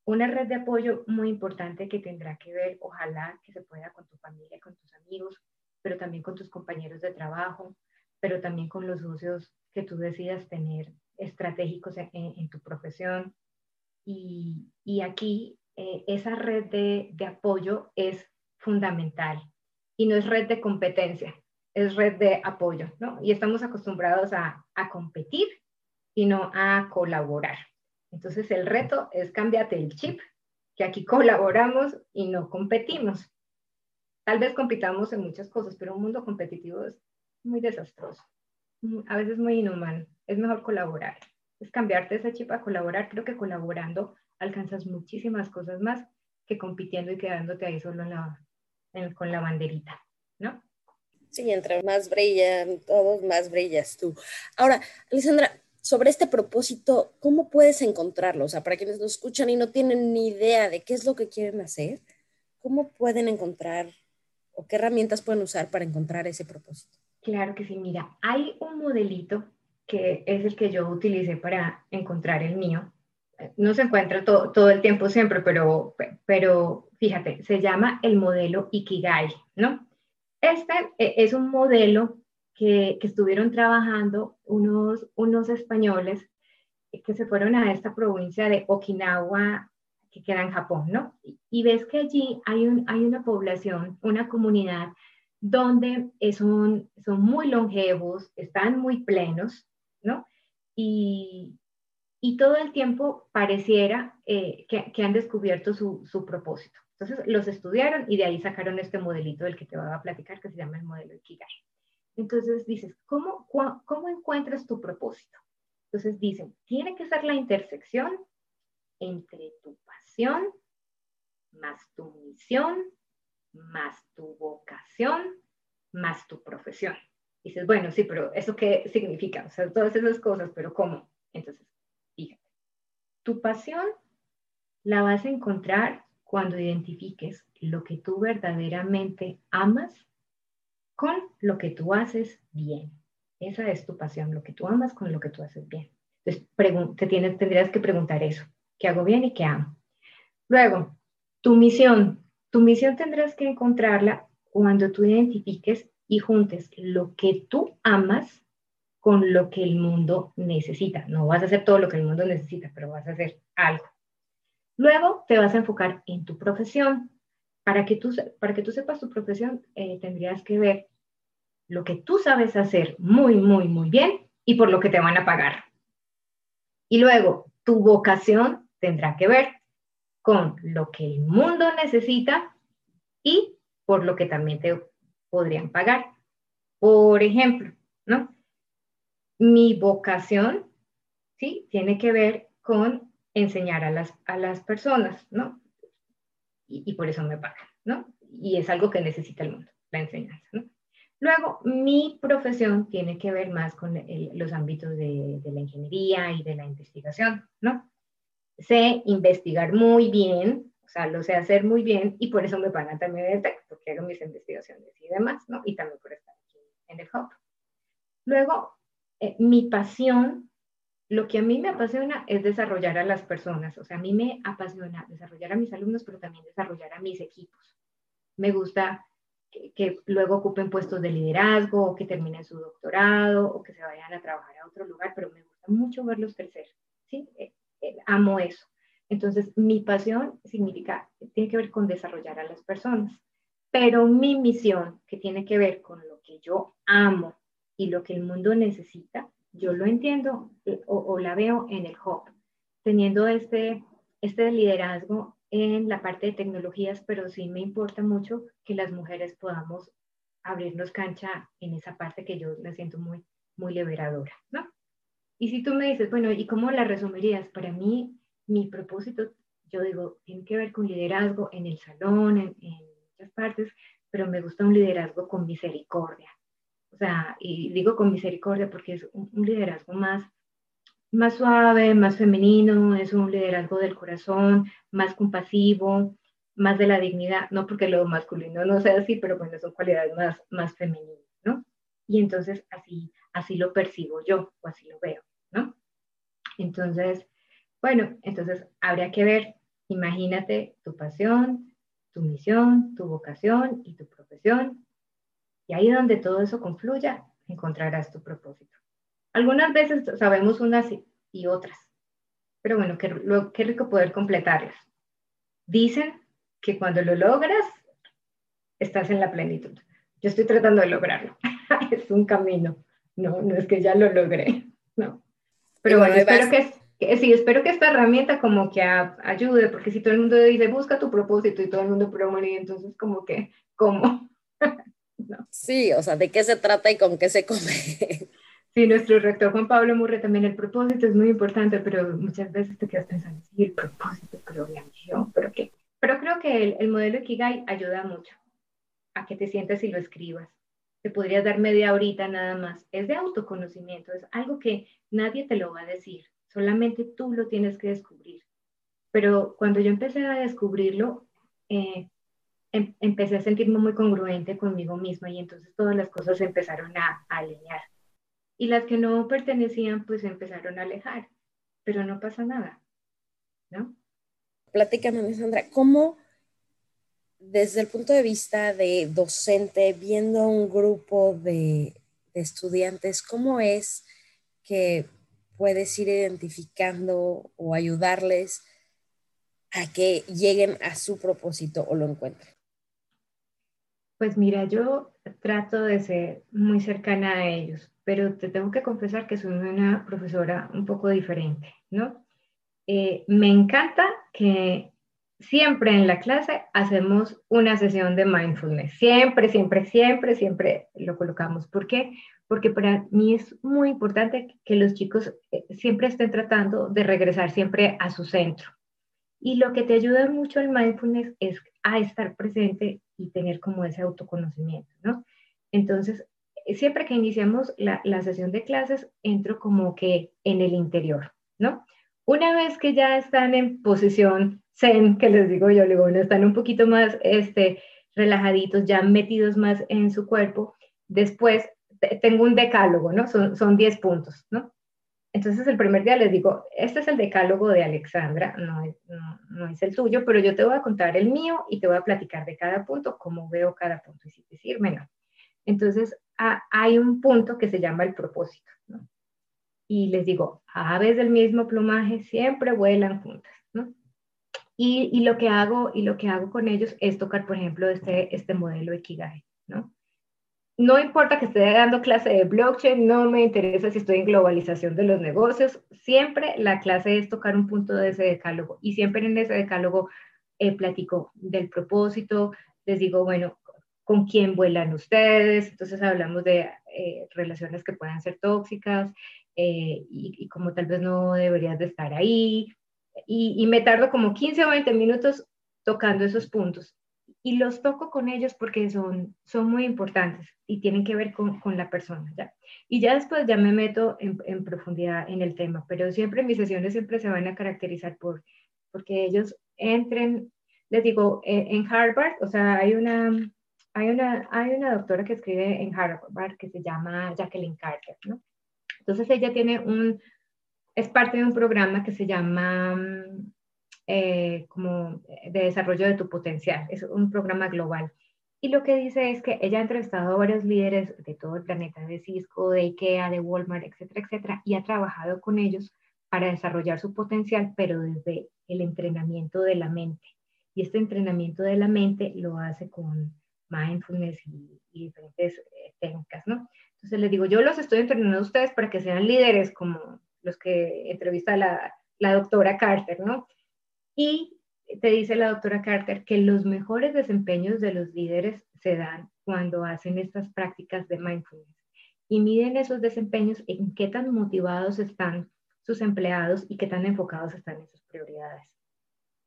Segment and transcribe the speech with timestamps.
[0.06, 4.06] Una red de apoyo muy importante que tendrá que ver, ojalá que se pueda con
[4.06, 5.40] tu familia, con tus amigos,
[5.82, 7.74] pero también con tus compañeros de trabajo,
[8.20, 13.34] pero también con los socios que tú decidas tener estratégicos en, tu profesión.
[14.04, 14.70] Y,
[15.02, 19.42] aquí eh, esa red de, de apoyo es fundamental.
[19.96, 21.34] Y no es red de competencia,
[21.74, 23.18] es red de apoyo, ¿no?
[23.22, 25.46] Y estamos acostumbrados a, a competir
[26.14, 27.58] y no a colaborar.
[28.14, 30.20] Entonces el reto es cámbiate el chip,
[30.76, 33.30] que aquí colaboramos y no competimos.
[34.24, 36.94] Tal vez compitamos en muchas cosas, pero un mundo competitivo es
[37.42, 38.22] muy desastroso.
[38.82, 40.06] mm, a veces muy inhumano.
[40.26, 41.18] Es mejor colaborar.
[41.60, 43.08] Es cambiarte esa chip a colaborar.
[43.08, 46.06] Creo que colaborando alcanzas muchísimas cosas más
[46.46, 48.04] que compitiendo y quedándote ahí solo
[49.14, 50.00] con la banderita,
[50.38, 50.62] ¿no?
[51.30, 54.14] Sí, entre más brillan todos, más brillas tú.
[54.56, 54.80] Ahora,
[55.10, 58.46] Alessandra, sobre este propósito, ¿cómo puedes encontrarlo?
[58.46, 61.14] O sea, para quienes nos escuchan y no tienen ni idea de qué es lo
[61.14, 62.00] que quieren hacer,
[62.60, 63.90] ¿cómo pueden encontrar
[64.54, 66.96] o qué herramientas pueden usar para encontrar ese propósito?
[67.20, 69.44] Claro que sí, mira, hay un modelito
[69.86, 72.90] que es el que yo utilicé para encontrar el mío.
[73.58, 79.34] No se encuentra todo el tiempo siempre, pero, pero fíjate, se llama el modelo Ikigai,
[79.54, 79.86] ¿no?
[80.40, 82.23] Este eh, es un modelo
[82.54, 86.28] que, estuvieron trabajando unos, unos españoles
[87.04, 89.70] que se fueron a esta provincia de Okinawa,
[90.10, 91.18] que queda en Japón, ¿no?
[91.50, 94.92] Y ves que allí hay, un, hay una población, una comunidad
[95.40, 99.66] donde son, son muy longevos, están muy plenos,
[100.02, 100.26] ¿no?
[100.76, 101.58] Y,
[102.20, 106.78] y todo el tiempo pareciera eh, que, que, han descubierto su, su, propósito.
[106.98, 110.40] Entonces los estudiaron y de ahí sacaron este modelito del que te voy a platicar
[110.40, 111.48] que se llama el modelo Ikigai.
[112.16, 113.48] Entonces dices, ¿cómo,
[113.84, 115.38] ¿cómo encuentras tu propósito?
[115.86, 118.18] Entonces dicen, tiene que ser la intersección
[119.00, 120.48] entre tu pasión,
[121.52, 122.82] más tu misión,
[123.52, 125.40] más tu vocación,
[125.92, 126.96] más tu profesión.
[127.42, 129.44] dices, bueno, sí, pero ¿eso qué significa?
[129.46, 131.10] O sea, todas esas cosas, pero ¿cómo?
[131.32, 131.66] Entonces,
[132.16, 132.42] fíjate,
[133.22, 133.86] tu pasión
[134.82, 139.94] la vas a encontrar cuando identifiques lo que tú verdaderamente amas
[140.96, 142.92] con lo que tú haces bien.
[143.40, 145.90] Esa es tu pasión, lo que tú amas con lo que tú haces bien.
[146.24, 146.48] Entonces,
[146.96, 148.44] te tienes, tendrías que preguntar eso,
[148.78, 149.76] ¿qué hago bien y qué amo?
[150.48, 150.96] Luego,
[151.40, 152.24] tu misión.
[152.50, 158.44] Tu misión tendrás que encontrarla cuando tú identifiques y juntes lo que tú amas
[159.00, 161.04] con lo que el mundo necesita.
[161.08, 163.84] No vas a hacer todo lo que el mundo necesita, pero vas a hacer algo.
[164.76, 167.10] Luego te vas a enfocar en tu profesión.
[167.64, 170.88] Para que tú, para que tú sepas tu profesión, eh, tendrías que ver
[171.68, 175.16] lo que tú sabes hacer muy, muy, muy bien y por lo que te van
[175.16, 175.64] a pagar.
[176.88, 179.48] Y luego, tu vocación tendrá que ver
[180.22, 182.54] con lo que el mundo necesita
[183.22, 184.82] y por lo que también te
[185.30, 186.12] podrían pagar.
[186.78, 187.72] Por ejemplo,
[188.06, 188.34] ¿no?
[189.38, 190.70] Mi vocación,
[191.38, 191.66] ¿sí?
[191.70, 195.60] Tiene que ver con enseñar a las, a las personas, ¿no?
[196.66, 198.14] Y, por eso me pagan, ¿no?
[198.40, 200.64] Y es algo que necesita el mundo, la enseñanza, ¿no?
[201.20, 203.94] Luego, mi profesión tiene que ver más con
[204.34, 207.88] los ámbitos de, de, la ingeniería y de la investigación, ¿no?
[208.58, 212.70] sé investigar muy bien, o sea, lo sé hacer muy bien y por eso me
[212.70, 215.62] pagan también el TEC, porque hago mis investigaciones y demás, ¿no?
[215.64, 217.28] Y también por estar aquí en el hub.
[218.26, 218.74] Luego,
[219.20, 220.50] eh, mi pasión,
[221.08, 224.12] lo que a mí me apasiona es desarrollar a las personas, o sea, a mí
[224.12, 227.76] me apasiona desarrollar a mis alumnos, pero también desarrollar a mis equipos.
[228.36, 229.06] Me gusta
[229.50, 234.12] que, luego ocupen puestos de liderazgo, o que terminen su doctorado, o que se vayan
[234.12, 236.66] a trabajar a otro lugar, pero me gusta mucho verlos crecer,
[237.06, 237.28] ¿sí?
[237.36, 237.52] Eh,
[238.06, 238.66] amo eso.
[239.08, 243.20] Entonces, mi pasión significa, tiene que ver con desarrollar a las personas,
[243.70, 247.36] pero mi misión, que tiene que ver con lo que yo amo
[247.76, 251.96] y lo que el mundo necesita, yo lo entiendo eh, o, la veo en el
[252.04, 252.22] hub,
[252.82, 253.82] teniendo este,
[254.20, 259.36] este liderazgo en la parte de tecnologías, pero sí me importa mucho que las mujeres
[259.36, 259.90] podamos
[260.42, 263.24] abrirnos cancha en esa parte que yo la siento muy,
[263.56, 264.68] muy liberadora, ¿no?
[265.38, 267.48] Y si tú me dices, bueno, ¿y cómo la resumirías?
[267.48, 269.30] Para mí, mi propósito,
[269.70, 272.54] yo digo, tiene que ver con liderazgo en el salón, en,
[273.10, 273.72] muchas partes,
[274.10, 276.30] pero me gusta un liderazgo con misericordia.
[276.94, 280.22] O sea, y digo con misericordia porque es un, liderazgo más,
[281.10, 286.16] más suave, más femenino, es un liderazgo del corazón, más compasivo,
[286.54, 290.14] más de la dignidad, no porque lo masculino no sea así, pero bueno, son cualidades
[290.14, 291.64] más, más femeninas, ¿no?
[292.06, 295.74] Y entonces así, así lo percibo yo o así lo veo, ¿no?
[296.58, 297.26] Entonces,
[297.82, 299.54] bueno, entonces habría que ver,
[299.88, 301.74] imagínate tu pasión,
[302.12, 304.83] tu misión, tu vocación y tu profesión.
[305.66, 308.76] Y ahí donde todo eso confluya, encontrarás tu propósito.
[309.32, 310.86] Algunas veces sabemos unas
[311.32, 311.76] y otras,
[312.62, 313.12] pero bueno, qué,
[313.52, 314.74] qué rico poder completarlas.
[315.66, 316.20] Dicen
[316.60, 317.64] que cuando lo logras,
[318.78, 319.78] estás en la plenitud.
[320.22, 321.36] Yo estoy tratando de lograrlo.
[321.90, 322.76] es un camino.
[323.16, 325.22] No, no es que ya lo logré, no.
[325.82, 330.14] Pero bueno, espero que, sí, espero que esta herramienta como que ayude, porque si todo
[330.14, 334.23] el mundo dice, busca tu propósito y todo el mundo promueve, entonces como que, ¿cómo?
[335.54, 337.60] Sí, o sea, ¿de qué se trata y con qué se come?
[338.74, 342.76] Sí, nuestro rector Juan Pablo Murre también el propósito es muy importante, pero muchas veces
[342.76, 345.72] te quedas pensando, sí, el propósito, pero la misión, pero qué.
[346.00, 348.34] Pero creo que el, el modelo Ikigai ayuda mucho
[349.14, 350.48] a que te sientas y lo escribas.
[351.02, 352.84] Te podrías dar media horita nada más.
[352.90, 357.46] Es de autoconocimiento, es algo que nadie te lo va a decir, solamente tú lo
[357.46, 358.42] tienes que descubrir.
[359.12, 361.28] Pero cuando yo empecé a descubrirlo,
[361.68, 362.08] eh,
[362.74, 367.24] em, empecé a sentirme muy congruente conmigo misma y entonces todas las cosas empezaron a,
[367.28, 367.82] alinear
[368.58, 371.28] y las que no pertenecían pues empezaron a alejar,
[371.84, 372.82] pero no pasa nada,
[373.70, 373.94] ¿no?
[374.72, 376.16] Platícame, Sandra, ¿cómo
[377.38, 381.94] desde el punto de vista de docente, viendo un grupo de,
[382.32, 384.04] de estudiantes, cómo es
[384.64, 385.06] que
[385.56, 388.62] puedes ir identificando o ayudarles
[389.70, 392.53] a que lleguen a su propósito o lo encuentren?
[394.24, 399.26] Pues mira, yo trato de ser muy cercana a ellos, pero te tengo que confesar
[399.26, 402.24] que soy una profesora un poco diferente, ¿no?
[402.86, 404.94] Eh, me encanta que
[405.38, 411.68] siempre en la clase hacemos una sesión de mindfulness, siempre, siempre, siempre, siempre lo colocamos.
[411.68, 412.12] ¿Por qué?
[412.48, 417.50] Porque para mí es muy importante que los chicos eh, siempre estén tratando de regresar
[417.50, 418.70] siempre a su centro.
[419.38, 423.84] Y lo que te ayuda mucho el mindfulness es a estar presente y tener como
[423.84, 425.24] ese autoconocimiento, ¿no?
[425.72, 426.26] Entonces,
[426.74, 431.84] siempre que iniciamos la, sesión de clases, entro como que en el interior, ¿no?
[432.26, 436.54] Una vez que ya están en posición zen, que les digo yo, luego están un
[436.54, 437.82] poquito más este,
[438.14, 440.74] relajaditos, ya metidos más en su cuerpo,
[441.08, 441.68] después
[442.22, 443.26] tengo un decálogo, ¿no?
[443.28, 444.73] Son, son 10 puntos, ¿no?
[445.34, 448.96] Entonces el primer día les digo, este es el decálogo de Alexandra, no es,
[449.50, 451.96] no, es, el tuyo, pero yo te voy a contar el mío y te voy
[451.96, 454.96] a platicar de cada punto, cómo veo cada punto y si te sirve.
[455.66, 456.16] Entonces
[456.70, 458.70] hay un punto que se llama el propósito.
[459.88, 463.52] Y les digo, aves del mismo plumaje siempre vuelan juntas.
[464.76, 467.88] Y, y, lo que hago, y lo que hago con ellos es tocar, por ejemplo,
[467.88, 469.44] este, este modelo Ikigai.
[469.66, 469.92] ¿no?
[470.76, 474.96] No importa que esté dando clase de blockchain, no me interesa si estoy en globalización
[474.96, 479.24] de los negocios, siempre la clase es tocar un punto de ese decálogo y siempre
[479.24, 480.08] en ese decálogo
[480.58, 482.52] eh, platico del propósito,
[482.86, 483.58] les digo, bueno,
[484.02, 489.10] con quién vuelan ustedes, entonces hablamos de eh, relaciones que puedan ser tóxicas
[489.56, 492.68] eh, y, como tal vez no deberías de estar ahí.
[493.26, 495.46] Y, y, me tardo como 15 o 20 minutos
[495.84, 496.94] tocando esos puntos.
[497.44, 501.60] Y los toco con ellos porque son, son muy importantes y tienen que ver con,
[501.60, 502.32] con la persona.
[502.36, 502.52] ¿ya?
[502.88, 506.56] Y ya después ya me meto en, en, profundidad en el tema, pero siempre mis
[506.56, 508.42] sesiones siempre se van a caracterizar por
[508.94, 510.52] porque ellos entren,
[510.88, 513.28] les digo, eh, en Harvard, o sea, hay una,
[513.92, 518.40] hay una, hay una doctora que escribe en Harvard que se llama Jacqueline Carter, ¿no?
[519.00, 520.22] Entonces ella tiene un,
[520.94, 522.96] es parte de un programa que se llama
[524.06, 528.12] eh, como de desarrollo de tu potencial, es un programa global.
[528.60, 531.64] Y lo que dice es que ella ha entrevistado a varios líderes de todo el
[531.64, 535.94] planeta, de Cisco, de IKEA, de Walmart, etcétera, etcétera, y ha trabajado con ellos
[536.30, 540.26] para desarrollar su potencial, pero desde el entrenamiento de la mente.
[540.74, 543.34] Y este entrenamiento de la mente lo hace con
[543.68, 546.68] mindfulness y, diferentes eh, técnicas, ¿no?
[546.94, 550.56] Entonces les digo, yo los estoy entrenando a ustedes para que sean líderes como los
[550.56, 553.46] que entrevista la, la doctora Carter, ¿no?
[554.16, 554.58] Y
[555.00, 559.84] te dice la doctora Carter que los mejores desempeños de los líderes se dan cuando
[559.84, 561.76] hacen estas prácticas de mindfulness
[562.28, 565.50] y miden esos desempeños en qué tan motivados están
[565.82, 568.64] sus empleados y qué tan enfocados están en sus prioridades.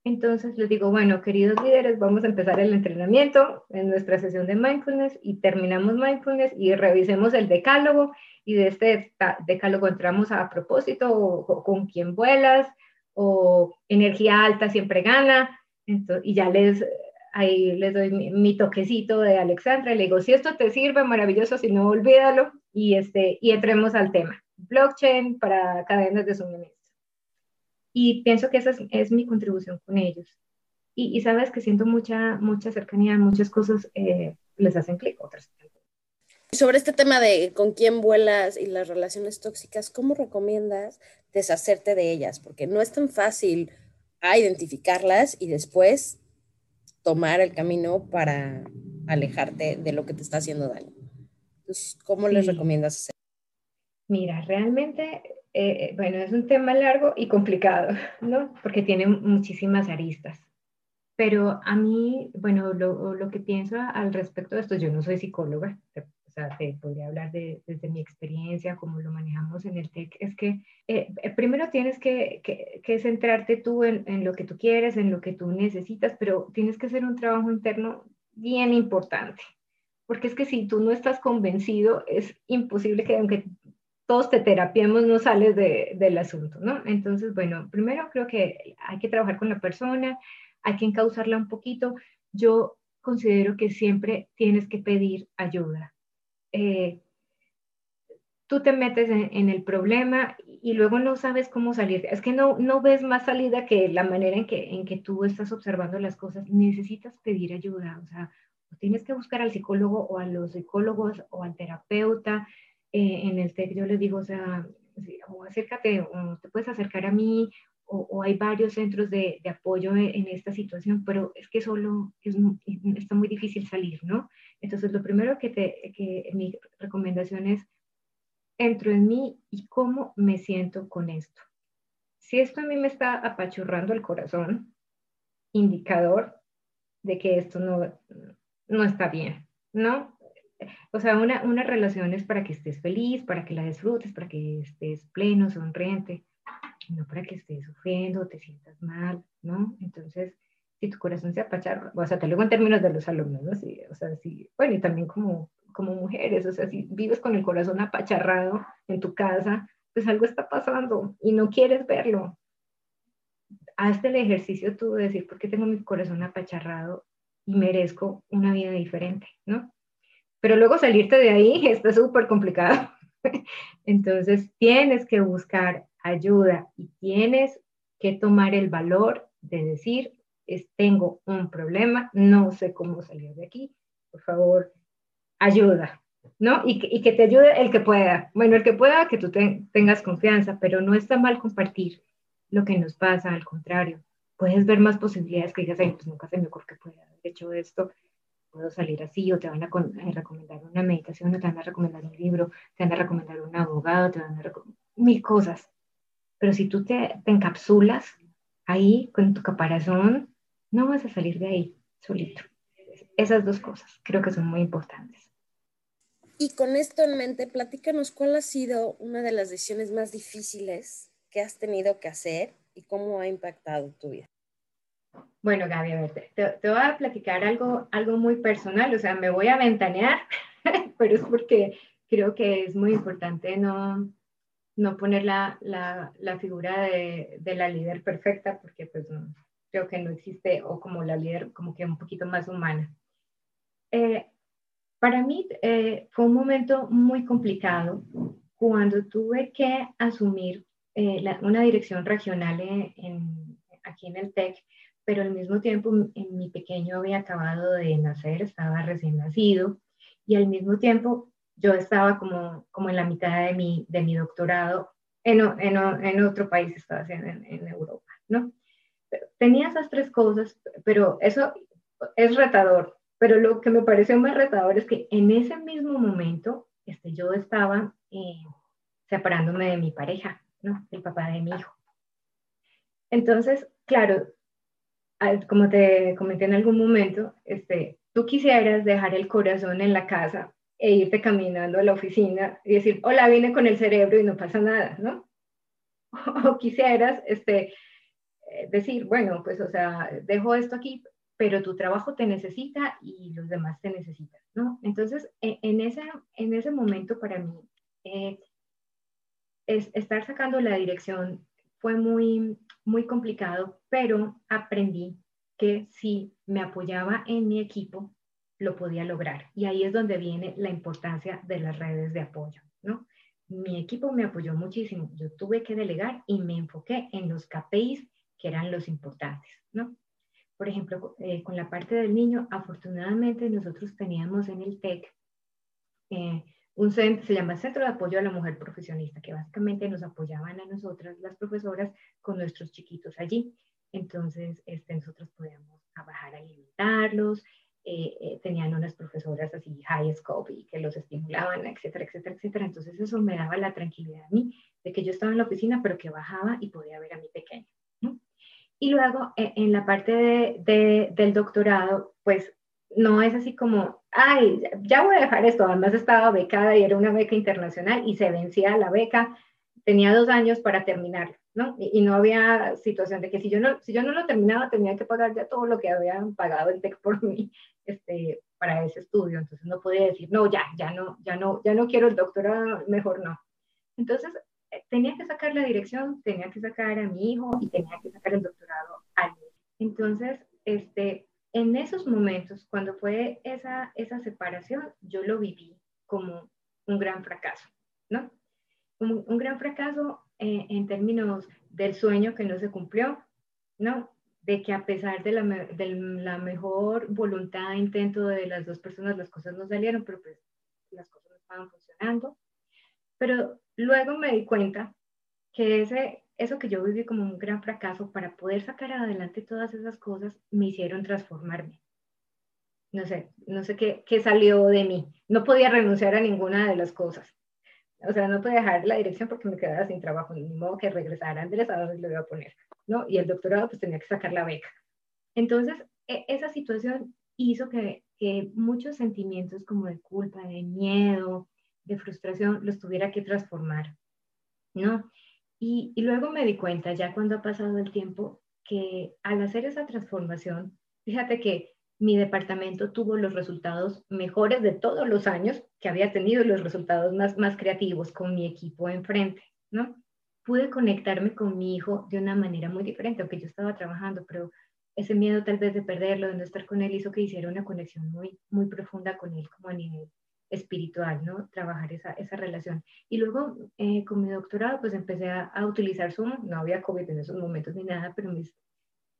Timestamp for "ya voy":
364.81-365.15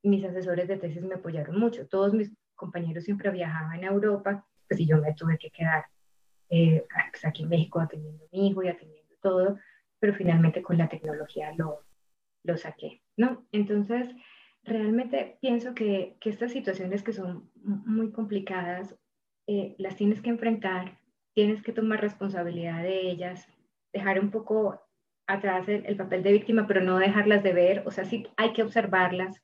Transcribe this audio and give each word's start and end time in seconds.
mis 0.04 0.24
asesores 0.24 0.68
de 0.68 0.78
tesis 0.78 1.04
me 1.04 1.16
apoyaron 1.16 1.60
mucho. 1.60 1.88
Todos 1.88 2.14
mis 2.14 2.32
compañeros 2.56 3.04
siempre 3.04 3.32
viajaban 3.32 3.84
a 3.84 3.88
Europa, 3.88 4.46
pues 4.68 4.80
y 4.80 4.86
yo 4.88 4.98
me 4.98 5.14
tuve 5.14 5.38
que 5.38 5.50
quedar 5.50 5.86
eh, 6.50 6.86
pues, 7.12 7.26
aquí 7.26 7.44
en 7.44 7.50
México 7.50 7.80
atendiendo 7.80 8.24
a 8.24 8.28
mi 8.32 8.48
hijo 8.48 8.64
y 8.64 8.70
atendiendo 8.70 9.16
todo, 9.22 9.60
pero 10.00 10.14
finalmente 10.14 10.62
con 10.62 10.78
la 10.78 10.88
tecnología 10.88 11.54
lo, 11.58 11.84
lo 12.44 12.58
saqué, 12.58 13.02
¿no? 13.18 13.46
Entonces, 13.52 14.10
realmente 14.64 15.38
pienso 15.42 15.74
que, 15.74 16.18
que 16.20 16.30
estas 16.30 16.52
situaciones 16.52 17.04
que 17.04 17.14
son 17.14 17.50
muy 17.64 18.12
complicadas, 18.12 18.96
eh, 19.48 19.76
las 19.78 19.96
tienes 19.96 20.22
que 20.22 20.30
enfrentar 20.30 21.00
tienes 21.38 21.62
que 21.62 21.72
tomar 21.72 22.02
responsabilidad 22.02 22.82
de 22.82 23.12
ellas, 23.12 23.48
dejar 23.94 24.20
un 24.20 24.32
poco 24.32 24.82
atrás 25.28 25.70
el, 25.70 25.96
papel 25.96 26.24
de 26.24 26.32
víctima, 26.32 26.66
pero 26.66 26.82
no 26.82 26.98
dejarlas 26.98 27.44
de 27.44 27.54
ver, 27.54 27.84
o 27.86 27.92
sea, 27.92 28.06
sí 28.06 28.26
hay 28.38 28.54
que 28.54 28.64
observarlas, 28.64 29.40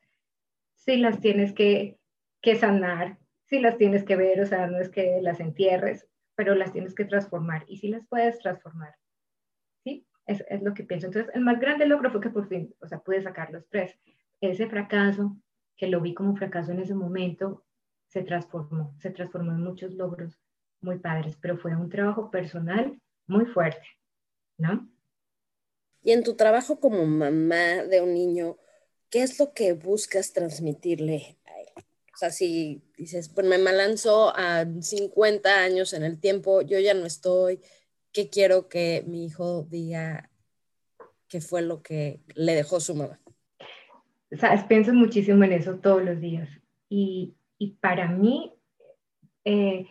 sí 0.74 0.98
las 0.98 1.22
tienes 1.22 1.54
que, 1.54 2.00
que 2.42 2.56
sanar, 2.56 3.20
sí 3.46 3.60
las 3.60 3.78
tienes 3.78 4.04
que 4.04 4.16
ver, 4.16 4.42
o 4.42 4.48
sea, 4.48 4.66
no 4.66 4.80
es 4.80 4.90
que 4.90 5.20
las 5.22 5.40
entierres, 5.40 6.08
pero 6.34 6.56
las 6.56 6.74
tienes 6.74 6.96
que 6.96 7.06
transformar 7.06 7.64
y 7.68 7.78
sí 7.78 7.90
las 7.90 8.08
puedes 8.08 8.40
transformar. 8.40 8.96
¿Sí? 9.84 10.08
Es, 10.26 10.44
es, 10.50 10.64
lo 10.64 10.74
que 10.74 10.86
pienso. 10.86 11.06
Entonces, 11.06 11.32
el 11.36 11.42
más 11.42 11.60
grande 11.60 11.86
logro 11.86 12.10
fue 12.10 12.22
que 12.22 12.32
por 12.32 12.48
fin, 12.48 12.74
o 12.82 12.88
sea, 12.88 13.02
pude 13.02 13.22
sacar 13.22 13.52
los 13.52 13.70
tres. 13.70 14.00
Ese 14.42 14.66
fracaso, 14.66 15.38
que 15.78 15.86
lo 15.86 16.02
vi 16.02 16.16
como 16.16 16.36
fracaso 16.36 16.72
en 16.72 16.80
ese 16.80 16.96
momento, 16.96 17.64
se 18.08 18.24
transformó, 18.24 18.96
se 18.98 19.12
transformó 19.12 19.52
en 19.52 19.62
muchos 19.62 19.94
logros 19.94 20.43
muy 20.84 21.00
padres, 21.00 21.38
pero 21.42 21.58
fue 21.58 21.76
un 21.76 21.90
trabajo 21.90 22.30
personal 22.30 23.00
muy 23.28 23.46
fuerte, 23.46 23.86
¿no? 24.58 24.90
Y 26.04 26.12
en 26.12 26.24
tu 26.24 26.36
trabajo 26.36 26.80
como 26.80 27.06
mamá 27.06 27.84
de 27.90 28.02
un 28.02 28.14
niño, 28.14 28.58
¿qué 29.10 29.24
es 29.24 29.40
lo 29.40 29.54
que 29.54 29.74
buscas 29.74 30.34
transmitirle 30.34 31.38
a 31.46 31.60
él? 31.62 31.86
O 32.14 32.18
sea, 32.18 32.30
si 32.30 32.84
dices, 32.98 33.30
pues 33.30 33.48
me 33.48 33.58
lanzó 33.58 34.36
a 34.36 34.66
50 34.66 35.62
años 35.62 35.94
en 35.94 36.04
el 36.04 36.20
tiempo, 36.20 36.62
yo 36.62 36.78
ya 36.80 36.94
no 36.94 37.06
estoy, 37.06 37.62
¿qué 38.12 38.30
quiero 38.30 38.68
que 38.68 39.04
mi 39.08 39.26
hijo 39.26 39.64
diga 39.70 40.30
que 41.28 41.42
fue 41.42 41.62
lo 41.62 41.82
que 41.82 42.22
le 42.36 42.54
dejó 42.54 42.80
su 42.80 42.96
mamá? 42.96 43.20
Sabes, 44.40 44.64
pienso 44.66 44.94
muchísimo 44.94 45.44
en 45.44 45.54
eso 45.54 45.76
todos 45.76 46.04
los 46.04 46.20
días. 46.20 46.50
Y, 46.90 47.36
y 47.58 47.72
para 47.76 48.08
mí, 48.10 48.54
eh, 49.46 49.88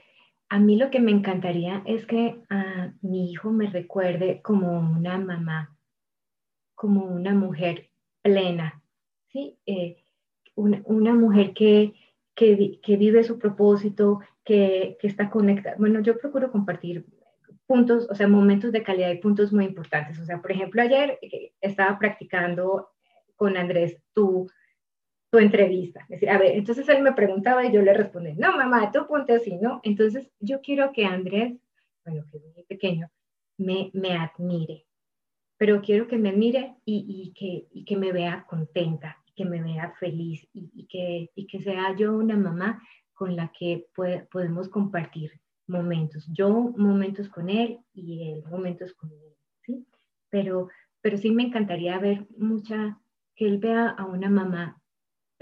a 0.52 0.58
mí 0.58 0.76
lo 0.76 0.90
que 0.90 1.00
me 1.00 1.12
encantaría 1.12 1.82
es 1.86 2.04
que 2.04 2.42
a 2.50 2.92
mi 3.00 3.30
hijo 3.30 3.50
me 3.50 3.70
recuerde 3.70 4.42
como 4.42 4.80
una 4.80 5.16
mamá, 5.16 5.74
como 6.74 7.06
una 7.06 7.32
mujer 7.32 7.88
plena, 8.20 8.82
¿sí? 9.28 9.56
Eh, 9.64 10.04
una, 10.54 11.14
mujer 11.14 11.54
que, 11.54 11.94
que, 12.34 12.76
vive 12.98 13.24
su 13.24 13.38
propósito, 13.38 14.20
que, 14.44 14.98
que 15.00 15.06
está 15.06 15.30
conectada. 15.30 15.76
Bueno, 15.78 16.00
yo 16.00 16.18
procuro 16.18 16.52
compartir 16.52 17.06
puntos, 17.66 18.06
o 18.10 18.14
sea, 18.14 18.28
momentos 18.28 18.72
de 18.72 18.82
calidad 18.82 19.10
y 19.10 19.22
puntos 19.22 19.54
muy 19.54 19.64
importantes. 19.64 20.18
O 20.18 20.26
sea, 20.26 20.42
por 20.42 20.52
ejemplo, 20.52 20.82
ayer 20.82 21.18
eh, 21.22 21.54
estaba 21.62 21.98
practicando 21.98 22.90
con 23.36 23.56
Andrés 23.56 24.02
tu 24.12 24.50
tu 25.32 25.38
entrevista. 25.38 26.00
Es 26.02 26.08
decir, 26.20 26.28
a 26.28 26.36
ver, 26.36 26.54
entonces 26.56 26.86
él 26.90 27.02
me 27.02 27.14
preguntaba 27.14 27.64
y 27.64 27.72
yo 27.72 27.80
le 27.80 27.94
respondí, 27.94 28.34
no, 28.34 28.54
mamá, 28.54 28.92
tú 28.92 29.06
ponte 29.08 29.32
así, 29.32 29.56
¿no? 29.56 29.80
Entonces 29.82 30.30
yo 30.40 30.60
quiero 30.60 30.92
que 30.92 31.06
Andrés, 31.06 31.54
bueno, 32.04 32.26
que 32.30 32.36
es 32.36 32.44
muy 32.54 32.64
pequeño, 32.64 33.10
me, 33.56 33.90
me 33.94 34.12
admire, 34.12 34.84
pero 35.56 35.80
quiero 35.80 36.06
que 36.06 36.18
me 36.18 36.28
admire 36.28 36.76
y, 36.84 37.06
y, 37.08 37.32
que, 37.32 37.66
y 37.72 37.86
que 37.86 37.96
me 37.96 38.12
vea 38.12 38.44
contenta, 38.46 39.16
que 39.34 39.46
me 39.46 39.62
vea 39.62 39.94
feliz 39.98 40.46
y, 40.52 40.70
y, 40.74 40.86
que, 40.86 41.30
y 41.34 41.46
que 41.46 41.62
sea 41.62 41.96
yo 41.96 42.14
una 42.14 42.36
mamá 42.36 42.82
con 43.14 43.34
la 43.34 43.50
que 43.58 43.86
podemos 44.30 44.68
compartir 44.68 45.40
momentos. 45.66 46.28
Yo 46.30 46.74
momentos 46.76 47.30
con 47.30 47.48
él 47.48 47.78
y 47.94 48.32
él 48.32 48.44
momentos 48.50 48.92
conmigo, 48.92 49.34
¿sí? 49.62 49.86
Pero, 50.28 50.68
pero 51.00 51.16
sí 51.16 51.30
me 51.30 51.44
encantaría 51.44 51.98
ver 51.98 52.26
mucha, 52.36 53.00
que 53.34 53.46
él 53.46 53.56
vea 53.56 53.88
a 53.88 54.04
una 54.04 54.28
mamá 54.28 54.81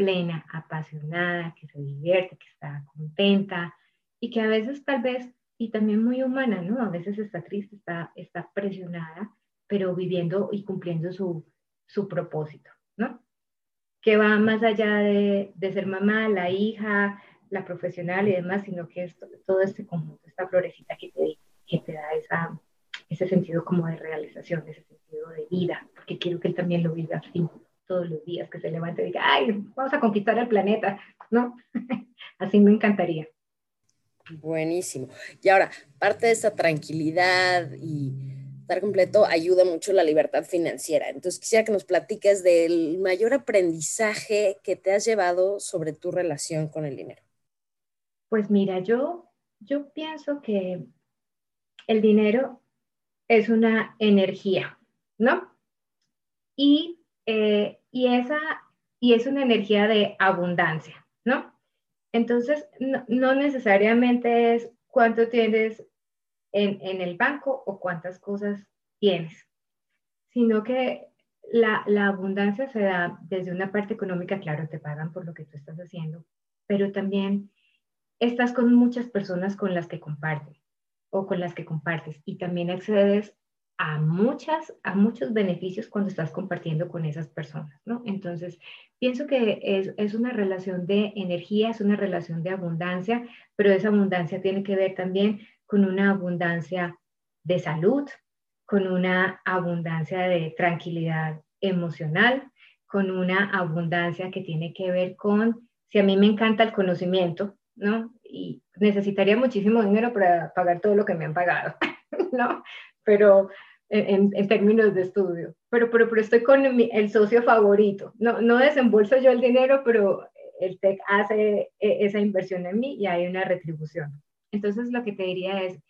plena, 0.01 0.47
apasionada, 0.51 1.55
que 1.61 1.67
se 1.67 1.79
divierte, 1.79 2.39
que 2.39 2.49
está 2.49 2.83
contenta 2.95 3.75
y 4.19 4.31
que 4.31 4.41
a 4.41 4.47
veces 4.47 4.83
tal 4.83 5.03
vez, 5.03 5.31
y 5.59 5.71
también 5.71 6.03
muy 6.03 6.23
humana, 6.23 6.63
¿no? 6.63 6.81
A 6.81 6.89
veces 6.89 7.19
está 7.19 7.43
triste, 7.43 7.77
está, 8.17 8.51
presionada, 8.55 9.31
pero 9.67 9.95
viviendo 9.95 10.49
y 10.53 10.65
cumpliendo 10.65 11.13
su, 11.13 11.45
propósito, 12.09 12.71
¿no? 12.97 13.23
Que 14.01 14.17
va 14.17 14.39
más 14.39 14.63
allá 14.63 14.97
de, 15.01 15.53
ser 15.61 15.87
mamá, 15.87 16.31
la 16.31 16.49
hija, 16.49 17.23
la 17.51 17.67
profesional 17.67 18.27
y 18.29 18.33
demás, 18.33 18.63
sino 18.65 18.89
que 18.89 19.05
es 19.05 19.19
todo 19.47 19.61
este 19.61 19.85
conjunto, 19.85 20.27
esta 20.27 20.49
florecita 20.49 20.97
que 20.97 21.13
te, 21.85 21.93
da 21.93 22.59
ese 23.11 23.29
sentido 23.29 23.67
como 23.67 23.87
de 23.87 23.97
realización, 23.97 24.65
ese 24.67 24.83
sentido 24.85 25.29
de 25.29 25.47
vida, 25.51 25.87
porque 25.95 26.17
quiero 26.17 26.41
que 26.41 26.49
él 26.49 26.55
también 26.55 26.83
lo 26.83 26.95
viva 26.95 27.19
así 27.19 27.47
todos 27.91 28.09
los 28.09 28.25
días, 28.25 28.49
que 28.49 28.61
se 28.61 28.71
levante 28.71 29.03
y 29.03 29.07
diga, 29.07 29.21
ay, 29.25 29.65
vamos 29.75 29.93
a 29.93 29.99
conquistar 29.99 30.39
el 30.39 30.47
planeta, 30.47 31.01
¿no? 31.29 31.57
Así 32.39 32.61
me 32.61 32.71
encantaría. 32.71 33.27
Buenísimo. 34.31 35.09
Y 35.43 35.49
ahora, 35.49 35.73
parte 35.99 36.27
de 36.27 36.33
esta 36.33 36.55
tranquilidad 36.55 37.73
y 37.73 38.15
estar 38.61 38.81
completo 38.81 39.25
ayuda 39.25 39.65
mucho 39.65 39.93
la 39.93 40.05
libertad 40.05 40.45
financiera. 40.45 41.09
Entonces, 41.09 41.41
quisiera 41.41 41.65
que 41.65 41.73
nos 41.73 41.83
platiques 41.83 42.45
del 42.45 43.01
mayor 43.01 43.35
aprendizaje 43.35 44.59
que 44.63 44.77
te 44.77 44.93
has 44.93 45.05
llevado 45.05 45.59
sobre 45.59 45.93
tu 45.93 46.13
relación 46.13 46.69
con 46.69 46.85
el 46.85 46.95
dinero. 46.95 47.23
Pues 48.29 48.51
mira, 48.51 48.79
yo, 48.79 49.33
yo 49.59 49.93
pienso 49.93 50.41
que 50.43 50.87
el 51.89 52.01
dinero 52.01 52.63
es 53.27 53.49
una 53.49 53.97
energía, 53.99 54.79
¿no? 55.19 55.53
Y, 56.55 57.01
eh, 57.27 57.80
y, 57.91 58.07
esa, 58.07 58.39
y 58.99 59.15
es 59.15 59.27
una 59.27 59.43
energía 59.43 59.87
de 59.87 60.17
abundancia, 60.19 61.07
¿no? 61.25 61.53
Entonces, 62.13 62.69
no, 62.79 63.35
necesariamente 63.35 64.55
es 64.55 64.71
cuánto 64.89 65.29
tienes 65.29 65.85
en, 66.53 66.81
en, 66.83 67.01
el 67.01 67.17
banco 67.17 67.63
o 67.67 67.79
cuántas 67.79 68.19
cosas 68.19 68.67
tienes, 68.99 69.47
sino 70.31 70.65
que 70.65 71.07
la, 71.53 71.85
la, 71.87 72.09
abundancia 72.09 72.69
se 72.69 72.81
da 72.81 73.19
desde 73.23 73.53
una 73.53 73.71
parte 73.71 73.95
económica, 73.95 74.41
claro, 74.41 74.69
te 74.69 74.81
pagan 74.81 75.13
por 75.13 75.25
lo 75.25 75.35
que 75.35 75.45
tú 75.45 75.57
estás 75.57 75.79
haciendo, 75.79 76.25
pero 76.67 76.91
también 76.91 77.51
estás 78.19 78.53
con 78.53 78.75
muchas 78.75 79.09
personas 79.09 79.57
con 79.57 79.75
las 79.75 79.87
que 79.87 80.01
compartes 80.01 80.61
o 81.11 81.27
con 81.27 81.41
las 81.41 81.55
que 81.55 81.65
compartes 81.65 82.21
y 82.25 82.39
también 82.39 82.71
accedes 82.71 83.37
a, 83.83 83.99
muchas, 83.99 84.75
a 84.83 84.95
muchos 84.95 85.33
beneficios 85.33 85.89
cuando 85.89 86.11
estás 86.11 86.31
compartiendo 86.31 86.87
con 86.87 87.07
esas 87.07 87.29
personas, 87.29 87.81
¿no? 87.87 88.03
Entonces, 88.05 88.59
pienso 88.99 89.27
que 89.27 89.59
es, 89.63 89.95
es, 89.97 90.13
una 90.13 90.33
relación 90.33 90.87
de 90.87 91.15
energía, 91.17 91.71
es 91.71 91.81
una 91.81 91.97
relación 91.97 92.43
de 92.43 92.51
abundancia, 92.51 93.27
pero 93.57 93.73
esa 93.73 93.89
abundancia 93.89 94.43
tiene 94.43 94.63
que 94.63 94.77
ver 94.77 94.95
también 94.95 95.41
con 95.65 95.87
una 95.87 96.11
abundancia 96.11 96.99
de 97.43 97.59
salud, 97.59 98.07
con 98.67 98.87
una 98.87 99.41
abundancia 99.47 100.29
de 100.29 100.53
tranquilidad 100.55 101.41
emocional, 101.63 102.53
con 102.87 103.11
una 103.11 103.49
abundancia 103.51 104.31
que 104.31 104.43
tiene 104.43 104.75
que 104.75 104.91
ver 104.91 105.17
con, 105.17 105.71
si 105.89 106.01
a 106.01 106.03
mí 106.03 106.19
me 106.19 106.27
encanta 106.27 106.65
el 106.65 106.73
conocimiento, 106.73 107.57
¿no? 107.77 108.13
Y 108.23 108.63
necesitaría 108.77 109.39
muchísimo 109.39 109.83
dinero 109.83 110.13
para 110.13 110.53
pagar 110.53 110.81
todo 110.81 110.95
lo 110.95 111.07
que 111.07 111.15
me 111.15 111.25
han 111.25 111.33
pagado, 111.33 111.77
¿no? 112.33 112.63
Pero 113.05 113.49
en, 113.91 114.49
términos 114.49 114.95
de 114.95 115.03
estudio. 115.03 115.55
Pero, 115.69 115.91
pero, 115.91 116.09
pero 116.09 116.21
estoy 116.21 116.43
con 116.43 116.65
el 116.65 117.11
socio 117.11 117.43
favorito. 117.43 118.15
No, 118.19 118.41
no 118.41 118.57
desembolso 118.59 119.17
yo 119.19 119.31
el 119.31 119.41
dinero, 119.41 119.83
pero 119.85 120.29
el 120.61 120.79
TEC 120.79 121.01
hace 121.09 121.73
e, 121.79 122.05
esa 122.05 122.21
inversión 122.21 122.67
en 122.67 122.79
mí 122.79 122.95
y 122.95 123.07
hay 123.07 123.27
una 123.27 123.45
retribución. 123.45 124.23
Entonces, 124.53 124.91
lo 124.93 125.03
que 125.03 125.13
te 125.13 125.25
diría 125.25 125.63
es, 125.63 125.81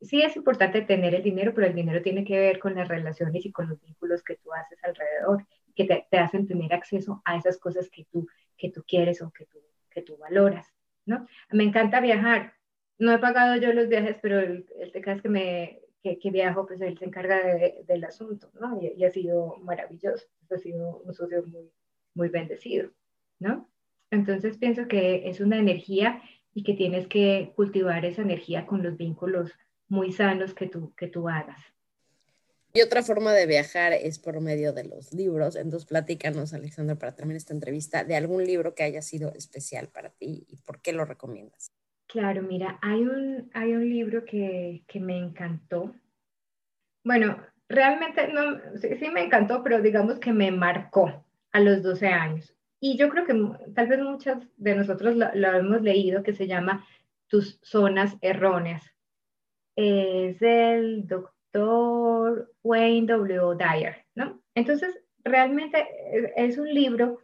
sí 0.00 0.22
es 0.22 0.36
importante 0.36 0.82
tener 0.82 1.14
el 1.14 1.22
dinero, 1.22 1.52
pero 1.54 1.66
el 1.66 1.74
dinero 1.74 2.02
tiene 2.02 2.24
que 2.24 2.38
ver 2.38 2.58
con 2.58 2.74
las 2.74 2.88
relaciones 2.88 3.46
y 3.46 3.52
con 3.52 3.68
los 3.68 3.80
vínculos 3.80 4.22
que 4.22 4.36
tú 4.36 4.52
haces 4.52 4.78
alrededor, 4.82 5.46
que 5.74 5.84
te, 5.84 6.06
te 6.10 6.18
hacen 6.18 6.46
tener 6.46 6.72
acceso 6.74 7.22
a 7.24 7.36
esas 7.36 7.58
cosas 7.58 7.88
que 7.90 8.06
tú, 8.10 8.26
que 8.56 8.70
tú 8.70 8.82
quieres 8.86 9.22
o 9.22 9.30
que 9.30 9.46
tú, 9.46 9.58
que 9.90 10.02
tú 10.02 10.16
valoras, 10.16 10.72
¿no? 11.04 11.26
Me 11.50 11.64
encanta 11.64 12.00
viajar. 12.00 12.54
No 12.98 13.12
he 13.12 13.18
pagado 13.18 13.56
yo 13.56 13.72
los 13.72 13.88
viajes, 13.88 14.16
pero 14.22 14.40
el, 14.40 14.66
el 14.80 14.92
TEC 14.92 15.08
es 15.08 15.22
que 15.22 15.28
me 15.28 15.80
que, 16.14 16.30
viajo, 16.30 16.66
pues 16.66 16.80
él 16.80 16.96
se 16.98 17.04
encarga 17.04 17.40
del 17.86 18.04
asunto, 18.04 18.50
¿no? 18.60 18.80
Y, 18.80 19.04
ha 19.04 19.10
sido 19.10 19.56
maravilloso, 19.62 20.26
ha 20.50 20.58
sido 20.58 20.98
un 21.04 21.14
socio 21.14 21.44
muy, 21.46 21.70
muy 22.14 22.28
bendecido, 22.28 22.90
¿no? 23.38 23.68
Entonces 24.10 24.56
pienso 24.58 24.86
que 24.88 25.28
es 25.28 25.40
una 25.40 25.58
energía 25.58 26.22
y 26.54 26.62
que 26.62 26.74
tienes 26.74 27.06
que 27.08 27.52
cultivar 27.56 28.04
esa 28.04 28.22
energía 28.22 28.66
con 28.66 28.82
los 28.82 28.96
vínculos 28.96 29.52
muy 29.88 30.12
sanos 30.12 30.54
que 30.54 30.66
tú, 30.66 30.94
que 30.94 31.08
tú 31.08 31.28
hagas. 31.28 31.60
Y 32.72 32.82
otra 32.82 33.02
forma 33.02 33.32
de 33.32 33.46
viajar 33.46 33.94
es 33.94 34.18
por 34.18 34.40
medio 34.40 34.72
de 34.72 34.84
los 34.84 35.12
libros. 35.12 35.56
Entonces, 35.56 35.88
platícanos, 35.88 36.52
Alexandra, 36.52 36.96
para 36.96 37.14
terminar 37.14 37.38
esta 37.38 37.54
entrevista, 37.54 38.04
de 38.04 38.16
algún 38.16 38.44
libro 38.44 38.74
que 38.74 38.82
haya 38.82 39.00
sido 39.00 39.32
especial 39.32 39.88
para 39.88 40.10
ti 40.10 40.44
y 40.46 40.56
por 40.56 40.82
qué 40.82 40.92
lo 40.92 41.06
recomiendas. 41.06 41.72
Claro, 42.08 42.42
mira, 42.42 42.78
hay 42.82 43.02
un, 43.02 43.50
hay 43.52 43.74
un 43.74 43.88
libro 43.88 44.24
que, 44.24 44.84
que 44.86 45.00
me 45.00 45.18
encantó. 45.18 45.94
Bueno, 47.04 47.36
realmente 47.68 48.28
no, 48.28 48.60
sí, 48.76 49.10
me 49.12 49.24
encantó, 49.24 49.62
pero 49.62 49.82
digamos 49.82 50.18
que 50.18 50.32
me 50.32 50.50
marcó 50.50 51.24
a 51.52 51.60
los 51.60 51.82
12 51.82 52.06
años. 52.08 52.54
Y 52.80 52.96
yo 52.96 53.08
creo 53.08 53.24
que 53.24 53.34
tal 53.74 53.88
vez 53.88 54.00
muchas 54.00 54.38
de 54.56 54.74
nosotros 54.74 55.16
lo, 55.16 55.26
hemos 55.32 55.82
leído, 55.82 56.22
que 56.22 56.34
se 56.34 56.46
llama 56.46 56.86
Tus 57.28 57.58
zonas 57.62 58.16
erróneas. 58.20 58.84
Es 59.74 60.38
del 60.38 61.06
doctor 61.06 62.52
Wayne 62.62 63.06
W. 63.06 63.56
Dyer, 63.56 64.04
¿no? 64.14 64.40
Entonces, 64.54 64.98
realmente 65.24 65.86
es 66.36 66.58
un 66.58 66.72
libro 66.72 67.20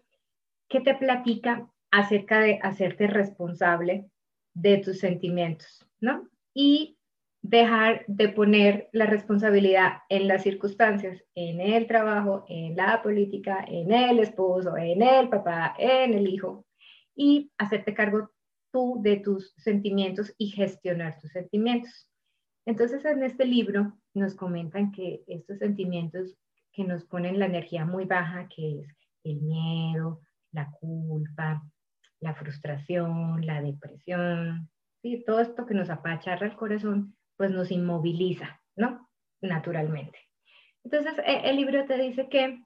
que 0.68 0.80
te 0.80 0.94
platica 0.94 1.68
acerca 1.90 2.40
de 2.40 2.58
hacerte 2.62 3.06
responsable 3.06 4.06
de 4.54 4.78
tus 4.78 4.98
sentimientos, 4.98 5.86
¿no? 6.00 6.28
Y 6.54 6.98
dejar 7.42 8.04
de 8.06 8.28
poner 8.28 8.88
la 8.92 9.06
responsabilidad 9.06 9.98
en 10.08 10.28
las 10.28 10.44
circunstancias, 10.44 11.24
en 11.34 11.60
el 11.60 11.86
trabajo, 11.86 12.44
en 12.48 12.76
la 12.76 13.02
política, 13.02 13.64
en 13.66 13.92
el 13.92 14.20
esposo, 14.20 14.76
en 14.76 15.02
el 15.02 15.28
papá, 15.28 15.74
en 15.78 16.14
el 16.14 16.28
hijo, 16.28 16.64
y 17.16 17.50
hacerte 17.58 17.94
cargo 17.94 18.30
tú 18.72 18.98
de 19.02 19.16
tus 19.18 19.52
sentimientos 19.56 20.32
y 20.38 20.48
gestionar 20.48 21.18
tus 21.18 21.32
sentimientos. 21.32 22.08
Entonces, 22.64 23.04
en 23.04 23.22
este 23.24 23.44
libro 23.44 23.98
nos 24.14 24.34
comentan 24.34 24.92
que 24.92 25.24
estos 25.26 25.58
sentimientos 25.58 26.36
que 26.72 26.84
nos 26.84 27.04
ponen 27.04 27.38
la 27.38 27.46
energía 27.46 27.84
muy 27.84 28.04
baja, 28.04 28.48
que 28.48 28.80
es 28.80 28.96
el 29.24 29.42
miedo, 29.42 30.20
la 30.52 30.70
culpa, 30.70 31.62
la 32.22 32.34
frustración, 32.34 33.44
la 33.44 33.60
depresión, 33.60 34.70
¿sí? 35.02 35.22
todo 35.26 35.40
esto 35.40 35.66
que 35.66 35.74
nos 35.74 35.90
apacharra 35.90 36.46
el 36.46 36.56
corazón, 36.56 37.16
pues 37.36 37.50
nos 37.50 37.70
inmoviliza, 37.70 38.60
¿no? 38.76 39.10
Naturalmente. 39.40 40.18
Entonces, 40.84 41.14
e, 41.26 41.50
el 41.50 41.56
libro 41.56 41.84
te 41.84 41.98
dice 41.98 42.28
que 42.28 42.62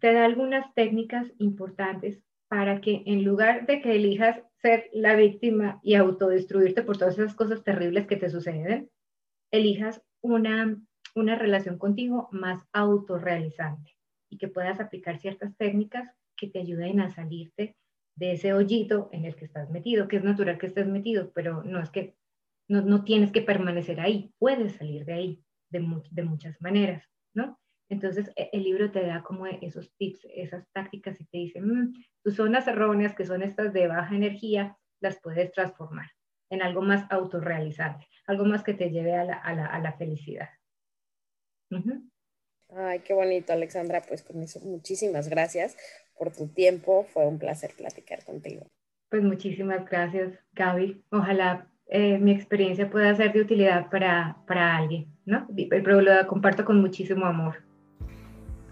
te 0.00 0.12
da 0.12 0.26
algunas 0.26 0.72
técnicas 0.74 1.26
importantes 1.38 2.22
para 2.48 2.80
que 2.80 3.02
en 3.06 3.24
lugar 3.24 3.66
de 3.66 3.80
que 3.80 3.96
elijas 3.96 4.40
ser 4.60 4.88
la 4.92 5.16
víctima 5.16 5.80
y 5.82 5.94
autodestruirte 5.94 6.82
por 6.82 6.98
todas 6.98 7.18
esas 7.18 7.34
cosas 7.34 7.64
terribles 7.64 8.06
que 8.06 8.16
te 8.16 8.28
suceden, 8.28 8.90
elijas 9.50 10.02
una, 10.20 10.76
una 11.14 11.36
relación 11.36 11.78
contigo 11.78 12.28
más 12.30 12.60
autorrealizante 12.72 13.96
y 14.28 14.36
que 14.36 14.48
puedas 14.48 14.80
aplicar 14.80 15.18
ciertas 15.18 15.56
técnicas 15.56 16.12
que 16.36 16.48
te 16.48 16.60
ayuden 16.60 17.00
a 17.00 17.10
salirte 17.10 17.74
de 18.16 18.32
ese 18.32 18.52
hoyito 18.52 19.08
en 19.12 19.24
el 19.26 19.36
que 19.36 19.44
estás 19.44 19.70
metido, 19.70 20.08
que 20.08 20.16
es 20.16 20.24
natural 20.24 20.58
que 20.58 20.66
estés 20.66 20.86
metido, 20.88 21.30
pero 21.32 21.62
no 21.62 21.80
es 21.80 21.90
que 21.90 22.16
no, 22.68 22.80
no 22.80 23.04
tienes 23.04 23.30
que 23.30 23.42
permanecer 23.42 24.00
ahí, 24.00 24.34
puedes 24.38 24.76
salir 24.76 25.04
de 25.04 25.12
ahí 25.12 25.44
de, 25.70 25.86
de 26.10 26.22
muchas 26.24 26.60
maneras, 26.60 27.04
¿no? 27.34 27.60
Entonces, 27.88 28.32
e, 28.34 28.48
el 28.52 28.64
libro 28.64 28.90
te 28.90 29.06
da 29.06 29.22
como 29.22 29.46
esos 29.46 29.94
tips, 29.96 30.26
esas 30.34 30.66
tácticas 30.72 31.20
y 31.20 31.26
te 31.26 31.38
dice, 31.38 31.60
mm, 31.60 31.92
tus 32.24 32.34
zonas 32.34 32.66
erróneas, 32.66 33.14
que 33.14 33.26
son 33.26 33.42
estas 33.42 33.72
de 33.72 33.86
baja 33.86 34.16
energía, 34.16 34.76
las 35.00 35.20
puedes 35.20 35.52
transformar 35.52 36.10
en 36.50 36.62
algo 36.62 36.80
más 36.80 37.06
autorrealizante, 37.10 38.06
algo 38.26 38.44
más 38.44 38.64
que 38.64 38.74
te 38.74 38.90
lleve 38.90 39.14
a 39.14 39.24
la, 39.24 39.34
a 39.34 39.54
la, 39.54 39.66
a 39.66 39.78
la 39.80 39.92
felicidad. 39.92 40.48
Ay, 42.70 43.00
qué 43.00 43.14
bonito, 43.14 43.52
Alexandra. 43.52 44.02
Pues 44.02 44.22
con 44.22 44.42
eso, 44.42 44.60
muchísimas 44.60 45.28
gracias 45.28 45.76
por 46.18 46.32
tu 46.32 46.48
tiempo. 46.48 47.06
Fue 47.12 47.26
un 47.26 47.38
placer 47.38 47.72
platicar 47.76 48.24
contigo. 48.24 48.66
Pues 49.10 49.22
muchísimas 49.22 49.88
gracias, 49.88 50.32
Gaby. 50.52 51.04
Ojalá 51.10 51.68
eh, 51.88 52.18
mi 52.18 52.32
experiencia 52.32 52.90
pueda 52.90 53.14
ser 53.14 53.32
de 53.32 53.42
utilidad 53.42 53.88
para, 53.90 54.38
para 54.46 54.76
alguien, 54.76 55.06
¿no? 55.24 55.46
Pero 55.68 56.00
lo 56.00 56.26
comparto 56.26 56.64
con 56.64 56.80
muchísimo 56.80 57.26
amor. 57.26 57.62